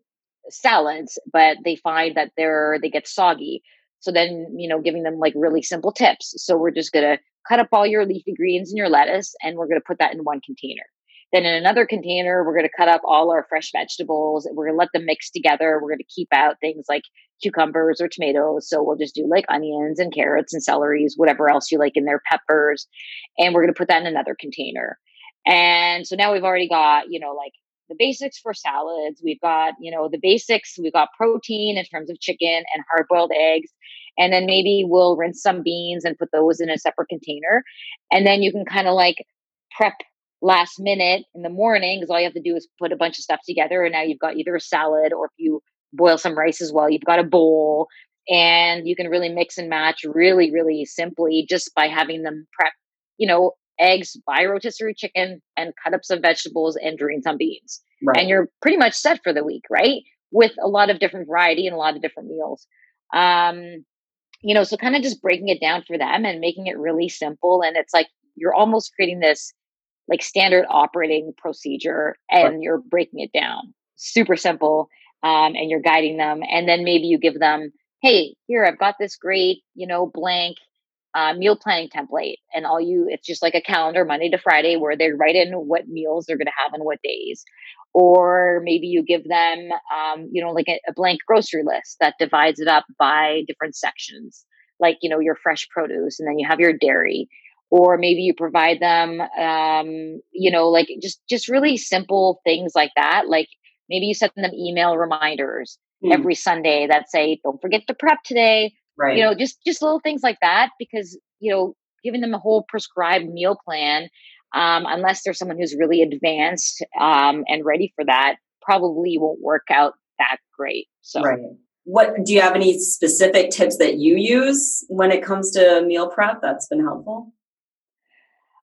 salads, 0.49 1.19
but 1.31 1.57
they 1.65 1.75
find 1.75 2.15
that 2.15 2.31
they're 2.37 2.77
they 2.81 2.89
get 2.89 3.07
soggy. 3.07 3.63
So 3.99 4.11
then, 4.11 4.55
you 4.57 4.69
know, 4.69 4.79
giving 4.79 5.03
them 5.03 5.17
like 5.17 5.33
really 5.35 5.61
simple 5.61 5.91
tips. 5.91 6.33
So 6.37 6.55
we're 6.55 6.71
just 6.71 6.91
going 6.91 7.05
to 7.05 7.19
cut 7.49 7.59
up 7.59 7.69
all 7.71 7.85
your 7.85 8.05
leafy 8.05 8.33
greens 8.33 8.69
and 8.69 8.77
your 8.77 8.89
lettuce, 8.89 9.33
and 9.41 9.57
we're 9.57 9.67
going 9.67 9.79
to 9.79 9.85
put 9.85 9.99
that 9.99 10.13
in 10.13 10.19
one 10.19 10.39
container. 10.45 10.83
Then 11.33 11.45
in 11.45 11.55
another 11.55 11.85
container, 11.85 12.45
we're 12.45 12.55
going 12.55 12.67
to 12.67 12.77
cut 12.77 12.87
up 12.87 13.01
all 13.03 13.31
our 13.31 13.45
fresh 13.49 13.71
vegetables. 13.73 14.47
We're 14.53 14.67
going 14.67 14.75
to 14.75 14.79
let 14.79 14.93
them 14.93 15.05
mix 15.05 15.29
together. 15.29 15.79
We're 15.81 15.89
going 15.89 15.97
to 15.99 16.05
keep 16.05 16.29
out 16.31 16.55
things 16.61 16.85
like 16.87 17.03
cucumbers 17.41 17.99
or 17.99 18.07
tomatoes. 18.07 18.69
So 18.69 18.81
we'll 18.81 18.97
just 18.97 19.15
do 19.15 19.27
like 19.29 19.45
onions 19.49 19.99
and 19.99 20.13
carrots 20.13 20.53
and 20.53 20.63
celeries, 20.63 21.13
whatever 21.17 21.49
else 21.49 21.71
you 21.71 21.79
like 21.79 21.93
in 21.95 22.05
there, 22.05 22.21
peppers. 22.29 22.87
And 23.37 23.53
we're 23.53 23.61
going 23.61 23.73
to 23.73 23.77
put 23.77 23.89
that 23.89 24.01
in 24.01 24.07
another 24.07 24.35
container. 24.39 24.97
And 25.45 26.07
so 26.07 26.15
now 26.15 26.31
we've 26.33 26.43
already 26.43 26.69
got, 26.69 27.05
you 27.09 27.19
know, 27.19 27.33
like 27.33 27.53
the 27.89 27.95
basics 27.97 28.37
for 28.37 28.53
salads. 28.53 29.21
We've 29.23 29.39
got, 29.39 29.73
you 29.79 29.91
know, 29.91 30.09
the 30.09 30.19
basics. 30.21 30.75
We've 30.77 30.93
got 30.93 31.09
protein 31.17 31.77
in 31.77 31.85
terms 31.85 32.09
of 32.09 32.19
chicken 32.19 32.63
and 32.73 32.83
hard 32.89 33.05
boiled 33.09 33.31
eggs. 33.35 33.69
And 34.17 34.33
then 34.33 34.45
maybe 34.45 34.83
we'll 34.85 35.15
rinse 35.15 35.41
some 35.41 35.61
beans 35.61 36.03
and 36.03 36.17
put 36.17 36.29
those 36.31 36.59
in 36.59 36.69
a 36.69 36.77
separate 36.77 37.09
container. 37.09 37.63
And 38.11 38.25
then 38.25 38.41
you 38.41 38.51
can 38.51 38.65
kind 38.65 38.87
of 38.87 38.93
like 38.93 39.17
prep 39.75 39.93
last 40.41 40.79
minute 40.79 41.25
in 41.33 41.41
the 41.41 41.49
morning 41.49 41.99
because 41.99 42.09
all 42.09 42.19
you 42.19 42.25
have 42.25 42.33
to 42.33 42.41
do 42.41 42.55
is 42.55 42.67
put 42.79 42.91
a 42.91 42.97
bunch 42.97 43.17
of 43.17 43.23
stuff 43.23 43.39
together. 43.45 43.83
And 43.83 43.93
now 43.93 44.03
you've 44.03 44.19
got 44.19 44.35
either 44.35 44.55
a 44.55 44.61
salad 44.61 45.13
or 45.13 45.25
if 45.25 45.31
you 45.37 45.61
boil 45.93 46.17
some 46.17 46.37
rice 46.37 46.61
as 46.61 46.71
well. 46.71 46.89
You've 46.89 47.03
got 47.03 47.19
a 47.19 47.23
bowl 47.23 47.87
and 48.29 48.87
you 48.87 48.95
can 48.95 49.07
really 49.07 49.29
mix 49.29 49.57
and 49.57 49.69
match 49.69 50.01
really, 50.03 50.51
really 50.51 50.85
simply 50.85 51.45
just 51.49 51.73
by 51.75 51.87
having 51.87 52.23
them 52.23 52.47
prep, 52.53 52.73
you 53.17 53.27
know, 53.27 53.53
eggs, 53.79 54.17
buy 54.25 54.45
rotisserie 54.45 54.93
chicken 54.95 55.41
and 55.55 55.73
cut 55.83 55.93
up 55.93 56.03
some 56.03 56.21
vegetables 56.21 56.77
and 56.81 56.97
drain 56.97 57.21
some 57.21 57.37
beans. 57.37 57.81
Right. 58.03 58.17
And 58.19 58.29
you're 58.29 58.49
pretty 58.61 58.77
much 58.77 58.93
set 58.93 59.21
for 59.23 59.33
the 59.33 59.43
week, 59.43 59.63
right? 59.69 60.01
With 60.31 60.51
a 60.61 60.67
lot 60.67 60.89
of 60.89 60.99
different 60.99 61.27
variety 61.27 61.67
and 61.67 61.75
a 61.75 61.79
lot 61.79 61.95
of 61.95 62.01
different 62.01 62.29
meals. 62.29 62.67
Um, 63.13 63.85
you 64.41 64.53
know, 64.53 64.63
so 64.63 64.77
kind 64.77 64.95
of 64.95 65.01
just 65.01 65.21
breaking 65.21 65.47
it 65.49 65.61
down 65.61 65.83
for 65.87 65.97
them 65.97 66.25
and 66.25 66.39
making 66.39 66.67
it 66.67 66.77
really 66.77 67.09
simple. 67.09 67.61
And 67.63 67.75
it's 67.75 67.93
like 67.93 68.07
you're 68.35 68.53
almost 68.53 68.93
creating 68.95 69.19
this 69.19 69.53
like 70.07 70.21
standard 70.21 70.65
operating 70.69 71.33
procedure 71.37 72.15
and 72.29 72.55
right. 72.55 72.61
you're 72.61 72.79
breaking 72.79 73.19
it 73.19 73.31
down. 73.37 73.73
Super 73.95 74.35
simple 74.35 74.89
um, 75.23 75.55
and 75.55 75.69
you're 75.69 75.81
guiding 75.81 76.17
them. 76.17 76.41
And 76.49 76.67
then 76.67 76.83
maybe 76.83 77.07
you 77.07 77.17
give 77.19 77.39
them, 77.39 77.71
hey, 78.01 78.35
here, 78.47 78.65
I've 78.65 78.79
got 78.79 78.95
this 78.99 79.15
great, 79.15 79.63
you 79.75 79.87
know, 79.87 80.09
blank 80.13 80.57
uh, 81.15 81.33
meal 81.33 81.57
planning 81.57 81.89
template. 81.89 82.35
And 82.53 82.65
all 82.65 82.79
you, 82.79 83.07
it's 83.09 83.25
just 83.25 83.41
like 83.41 83.55
a 83.55 83.61
calendar 83.61 84.05
Monday 84.05 84.29
to 84.29 84.37
Friday 84.37 84.75
where 84.75 84.95
they 84.95 85.11
write 85.11 85.35
in 85.35 85.51
what 85.53 85.87
meals 85.87 86.25
they're 86.25 86.37
going 86.37 86.45
to 86.45 86.51
have 86.63 86.73
on 86.73 86.85
what 86.85 87.01
days. 87.03 87.43
Or 87.93 88.61
maybe 88.63 88.87
you 88.87 89.01
give 89.01 89.27
them, 89.27 89.69
um, 89.95 90.29
you 90.31 90.43
know, 90.43 90.51
like 90.51 90.67
a, 90.67 90.79
a 90.87 90.93
blank 90.93 91.19
grocery 91.25 91.63
list 91.65 91.97
that 91.99 92.15
divides 92.19 92.59
it 92.59 92.67
up 92.67 92.85
by 92.99 93.41
different 93.47 93.75
sections, 93.75 94.45
like, 94.79 94.97
you 95.01 95.09
know, 95.09 95.19
your 95.19 95.35
fresh 95.35 95.67
produce, 95.69 96.19
and 96.19 96.27
then 96.27 96.37
you 96.37 96.47
have 96.47 96.59
your 96.59 96.73
dairy 96.73 97.27
or 97.69 97.97
maybe 97.97 98.21
you 98.21 98.33
provide 98.33 98.79
them 98.79 99.19
um, 99.21 100.21
you 100.31 100.51
know 100.51 100.69
like 100.69 100.87
just 101.01 101.21
just 101.29 101.49
really 101.49 101.77
simple 101.77 102.41
things 102.45 102.73
like 102.75 102.91
that 102.95 103.27
like 103.27 103.47
Maybe 103.89 104.07
you 104.07 104.13
send 104.13 104.31
them 104.35 104.53
email 104.53 104.97
reminders 104.97 105.77
mm. 106.03 106.13
every 106.13 106.35
Sunday 106.35 106.87
that 106.87 107.09
say, 107.09 107.39
"Don't 107.43 107.61
forget 107.61 107.83
to 107.87 107.93
prep 107.93 108.19
today." 108.23 108.73
Right. 108.97 109.17
You 109.17 109.23
know, 109.23 109.35
just 109.35 109.63
just 109.65 109.81
little 109.81 109.99
things 109.99 110.21
like 110.23 110.37
that 110.41 110.69
because 110.79 111.17
you 111.39 111.51
know, 111.51 111.75
giving 112.03 112.21
them 112.21 112.33
a 112.33 112.39
whole 112.39 112.65
prescribed 112.67 113.29
meal 113.29 113.57
plan, 113.63 114.03
um, 114.53 114.85
unless 114.87 115.23
there's 115.23 115.37
someone 115.37 115.57
who's 115.57 115.75
really 115.77 116.01
advanced 116.01 116.83
um, 116.99 117.43
and 117.47 117.63
ready 117.63 117.93
for 117.95 118.03
that, 118.05 118.37
probably 118.61 119.17
won't 119.17 119.41
work 119.41 119.67
out 119.71 119.93
that 120.19 120.37
great. 120.57 120.87
So. 121.01 121.21
Right. 121.21 121.39
What 121.89 122.25
do 122.25 122.33
you 122.33 122.41
have 122.41 122.53
any 122.53 122.77
specific 122.79 123.49
tips 123.49 123.77
that 123.77 123.95
you 123.97 124.17
use 124.17 124.83
when 124.89 125.09
it 125.09 125.23
comes 125.23 125.51
to 125.51 125.81
meal 125.87 126.09
prep 126.09 126.41
that's 126.41 126.67
been 126.67 126.83
helpful? 126.83 127.31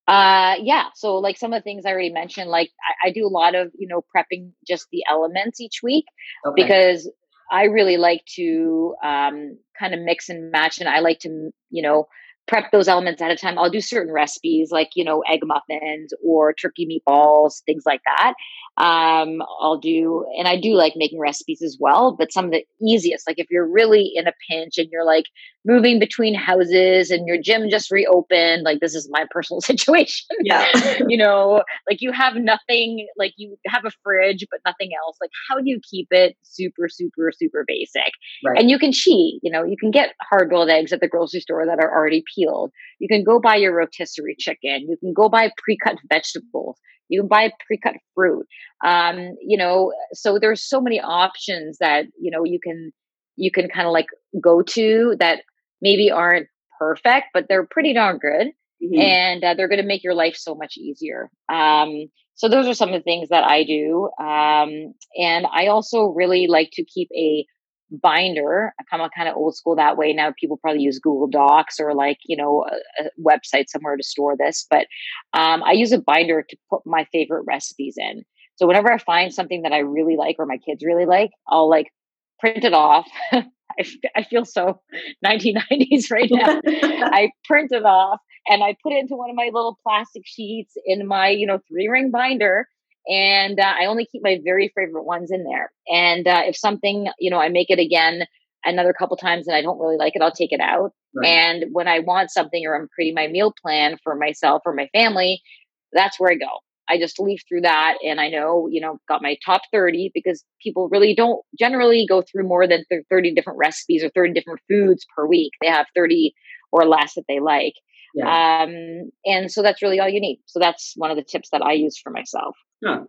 Uh, 0.07 0.57
yeah. 0.61 0.87
So 0.95 1.17
like 1.17 1.39
some 1.39 1.53
of 1.53 1.61
the 1.61 1.65
things 1.65 1.85
I 1.87 1.91
already 1.91 2.13
mentioned, 2.13 2.51
like 2.51 2.71
I, 3.05 3.09
I 3.09 3.11
do 3.13 3.27
a 3.27 3.29
lot 3.29 3.55
of, 3.55 3.73
you 3.79 3.89
know, 3.89 4.05
prepping 4.15 4.51
just 4.67 4.87
the 4.93 5.03
elements 5.11 5.61
each 5.61 5.81
week 5.83 6.05
okay. 6.47 6.63
because 6.63 7.11
I 7.51 7.65
really 7.65 7.97
like 7.97 8.25
to 8.37 8.95
um, 9.03 9.59
kind 9.79 9.95
of 9.95 10.01
mix 10.01 10.29
and 10.29 10.51
match 10.51 10.79
and 10.79 10.89
I 10.89 11.01
like 11.01 11.21
to, 11.21 11.51
you 11.71 11.83
know, 11.83 12.07
prep 12.47 12.71
those 12.73 12.89
elements 12.89 13.23
at 13.23 13.31
a 13.31 13.37
time. 13.37 13.59
I'll 13.59 13.71
do 13.71 13.81
certain 13.81 14.13
recipes 14.13 14.71
like, 14.71 14.91
you 14.95 15.05
know, 15.05 15.23
egg 15.23 15.41
muffins 15.45 16.13
or 16.23 16.53
turkey 16.53 16.87
meatballs, 16.87 17.63
things 17.65 17.85
like 17.87 18.03
that. 18.05 18.35
Um, 18.77 19.41
I'll 19.61 19.79
do, 19.79 20.27
and 20.39 20.47
I 20.47 20.61
do 20.61 20.75
like 20.75 20.93
making 20.97 21.21
recipes 21.21 21.63
as 21.63 21.79
well, 21.81 22.15
but 22.19 22.33
some 22.33 22.47
of 22.47 22.51
the 22.51 22.65
easiest, 22.83 23.27
like 23.27 23.39
if 23.39 23.47
you're 23.51 23.67
really 23.67 24.13
in 24.15 24.27
a 24.27 24.33
pinch 24.51 24.77
and 24.77 24.89
you're 24.91 25.07
like 25.07 25.25
moving 25.65 25.99
between 25.99 26.35
houses 26.35 27.11
and 27.11 27.27
your 27.27 27.39
gym 27.41 27.69
just 27.71 27.91
reopened, 27.91 28.63
like 28.65 28.81
this 28.81 28.95
is 28.95 29.09
my 29.11 29.25
personal 29.31 29.61
situation. 29.61 30.27
Yeah. 30.43 30.67
you 31.09 31.17
know, 31.17 31.63
like 31.89 32.01
you 32.01 32.13
have 32.13 32.35
nothing, 32.37 33.07
like 33.17 33.33
you 33.37 33.57
have 33.67 33.85
a 33.85 33.91
fridge, 34.03 34.45
but 34.51 34.61
nothing 34.67 34.91
else. 35.05 35.17
Like 35.21 35.31
how 35.49 35.57
do 35.57 35.63
you 35.65 35.81
keep 35.89 36.09
it 36.11 36.37
super, 36.43 36.89
super, 36.89 37.33
super 37.35 37.65
basic? 37.67 38.13
Right. 38.45 38.59
And 38.59 38.71
you 38.71 38.79
can 38.79 38.93
cheat, 38.93 39.41
you 39.43 39.51
know, 39.51 39.65
you 39.65 39.77
can 39.79 39.91
get 39.91 40.15
hard 40.23 40.51
boiled 40.51 40.71
eggs 40.71 40.93
at 40.93 41.01
the 41.01 41.09
grocery 41.09 41.41
store 41.41 41.67
that 41.67 41.79
are 41.79 41.91
already 41.91 42.23
peeled. 42.35 42.71
You 42.99 43.09
can 43.09 43.25
go 43.25 43.41
buy 43.41 43.57
your 43.57 43.75
rotisserie 43.75 44.37
chicken. 44.39 44.87
You 44.89 44.97
can 44.99 45.13
go 45.13 45.29
buy 45.29 45.51
pre 45.59 45.77
cut 45.83 45.97
vegetables 46.09 46.79
you 47.11 47.21
can 47.21 47.29
buy 47.29 47.53
pre-cut 47.67 47.97
fruit 48.15 48.47
um, 48.83 49.35
you 49.43 49.59
know 49.59 49.93
so 50.13 50.39
there's 50.39 50.67
so 50.67 50.81
many 50.81 50.99
options 51.01 51.77
that 51.79 52.07
you 52.19 52.31
know 52.31 52.45
you 52.45 52.59
can 52.59 52.93
you 53.37 53.51
can 53.51 53.69
kind 53.69 53.87
of 53.87 53.93
like 53.93 54.07
go 54.41 54.63
to 54.63 55.17
that 55.19 55.43
maybe 55.81 56.11
aren't 56.11 56.49
perfect 56.79 57.27
but 57.33 57.47
they're 57.49 57.67
pretty 57.67 57.93
darn 57.95 58.19
good 58.19 58.49
mm-hmm. 58.83 59.01
and 59.01 59.45
uh, 59.45 59.55
they're 59.55 59.69
going 59.69 59.81
to 59.81 59.87
make 59.87 60.05
your 60.05 60.15
life 60.15 60.37
so 60.37 60.55
much 60.55 60.77
easier 60.77 61.31
um, 61.49 62.07
so 62.37 62.49
those 62.49 62.67
are 62.67 62.75
some 62.75 62.89
of 62.89 62.95
the 62.95 63.03
things 63.03 63.29
that 63.29 63.45
i 63.45 63.65
do 63.65 64.11
um, 64.19 64.95
and 65.19 65.47
i 65.53 65.67
also 65.67 66.07
really 66.07 66.47
like 66.47 66.71
to 66.73 66.85
keep 66.85 67.09
a 67.17 67.47
binder. 67.91 68.73
I 68.81 68.85
come 68.91 69.07
kind 69.17 69.29
of 69.29 69.37
old 69.37 69.57
school 69.57 69.77
that 69.77 69.97
way. 69.97 70.13
Now 70.13 70.33
people 70.39 70.57
probably 70.57 70.83
use 70.83 70.99
Google 70.99 71.29
Docs 71.29 71.79
or 71.81 71.95
like, 71.95 72.19
you 72.25 72.37
know, 72.37 72.67
a, 72.71 73.05
a 73.05 73.11
website 73.21 73.69
somewhere 73.69 73.97
to 73.97 74.03
store 74.03 74.37
this. 74.37 74.67
But 74.69 74.87
um, 75.33 75.63
I 75.63 75.73
use 75.73 75.93
a 75.93 75.99
binder 75.99 76.45
to 76.49 76.57
put 76.71 76.83
my 76.87 77.07
favorite 77.13 77.45
recipes 77.47 77.97
in. 77.97 78.23
So 78.57 78.67
whenever 78.67 78.93
I 78.93 78.99
find 78.99 79.35
something 79.35 79.63
that 79.63 79.73
I 79.73 79.79
really 79.79 80.17
like 80.17 80.37
or 80.39 80.47
my 80.47 80.59
kids 80.59 80.85
really 80.85 81.07
like, 81.07 81.31
I'll 81.49 81.69
like 81.69 81.93
print 82.39 82.65
it 82.65 82.75
off. 82.75 83.09
I, 83.79 83.85
I 84.17 84.23
feel 84.23 84.45
so 84.45 84.81
1990s 85.25 86.11
right 86.11 86.31
now. 86.31 86.61
I 86.67 87.31
print 87.45 87.71
it 87.73 87.85
off 87.85 88.21
and 88.49 88.63
I 88.63 88.77
put 88.83 88.93
it 88.93 89.01
into 89.01 89.17
one 89.17 89.31
of 89.31 89.37
my 89.37 89.51
little 89.53 89.79
plastic 89.83 90.23
sheets 90.25 90.75
in 90.85 91.07
my, 91.07 91.29
you 91.29 91.47
know, 91.47 91.59
three 91.69 91.89
ring 91.89 92.11
binder 92.11 92.67
and 93.07 93.61
uh, 93.61 93.75
I 93.81 93.87
only 93.87 94.07
keep 94.07 94.23
my 94.23 94.39
very 94.43 94.73
favorite 94.75 95.05
ones 95.05 95.31
in 95.31 95.45
there. 95.45 95.71
And 95.89 96.27
uh, 96.27 96.43
if 96.47 96.57
something, 96.57 97.09
you 97.19 97.31
know, 97.31 97.39
I 97.39 97.49
make 97.49 97.71
it 97.71 97.79
again 97.79 98.27
another 98.65 98.95
couple 98.95 99.17
times 99.17 99.47
and 99.47 99.55
I 99.55 99.61
don't 99.61 99.79
really 99.79 99.99
like 99.99 100.17
it, 100.17 100.23
I'll 100.23 100.33
take 100.33 100.53
it 100.53 100.61
out. 100.61 100.93
Right. 101.15 101.29
And 101.29 101.65
when 101.73 101.87
I 101.87 101.99
want 101.99 102.31
something 102.31 102.65
or 102.67 102.75
I'm 102.75 102.89
creating 102.95 103.15
my 103.15 103.29
meal 103.29 103.53
plan 103.63 103.99
for 104.03 104.15
myself 104.15 104.63
or 104.65 104.75
my 104.75 104.89
family, 104.95 105.43
that's 105.93 106.19
where 106.19 106.33
I 106.33 106.37
go. 106.37 106.61
I 106.89 106.99
just 106.99 107.19
leaf 107.19 107.43
through 107.49 107.63
that 107.63 107.97
and 108.05 108.21
I 108.21 108.29
know, 108.29 108.69
you 108.71 108.81
know, 108.81 108.99
got 109.09 109.23
my 109.23 109.37
top 109.45 109.63
30 109.73 110.11
because 110.15 110.45
people 110.63 110.89
really 110.91 111.15
don't 111.15 111.41
generally 111.59 112.07
go 112.09 112.23
through 112.23 112.47
more 112.47 112.67
than 112.67 112.85
30 113.11 113.35
different 113.35 113.59
recipes 113.59 114.05
or 114.05 114.11
30 114.11 114.33
different 114.35 114.61
foods 114.69 115.07
per 115.17 115.27
week. 115.27 115.53
They 115.61 115.69
have 115.69 115.87
30 115.95 116.35
or 116.73 116.87
less 116.87 117.15
that 117.15 117.25
they 117.29 117.41
like. 117.41 117.75
Yeah. 118.15 118.63
Um, 118.63 119.11
and 119.25 119.51
so 119.51 119.63
that's 119.63 119.83
really 119.83 119.99
all 119.99 120.09
you 120.09 120.21
need. 120.21 120.41
So 120.47 120.59
that's 120.59 120.93
one 120.97 121.11
of 121.11 121.17
the 121.17 121.25
tips 121.25 121.49
that 121.51 121.63
I 121.63 121.73
use 121.73 121.99
for 121.99 122.11
myself. 122.11 122.57
Huh. 122.85 123.05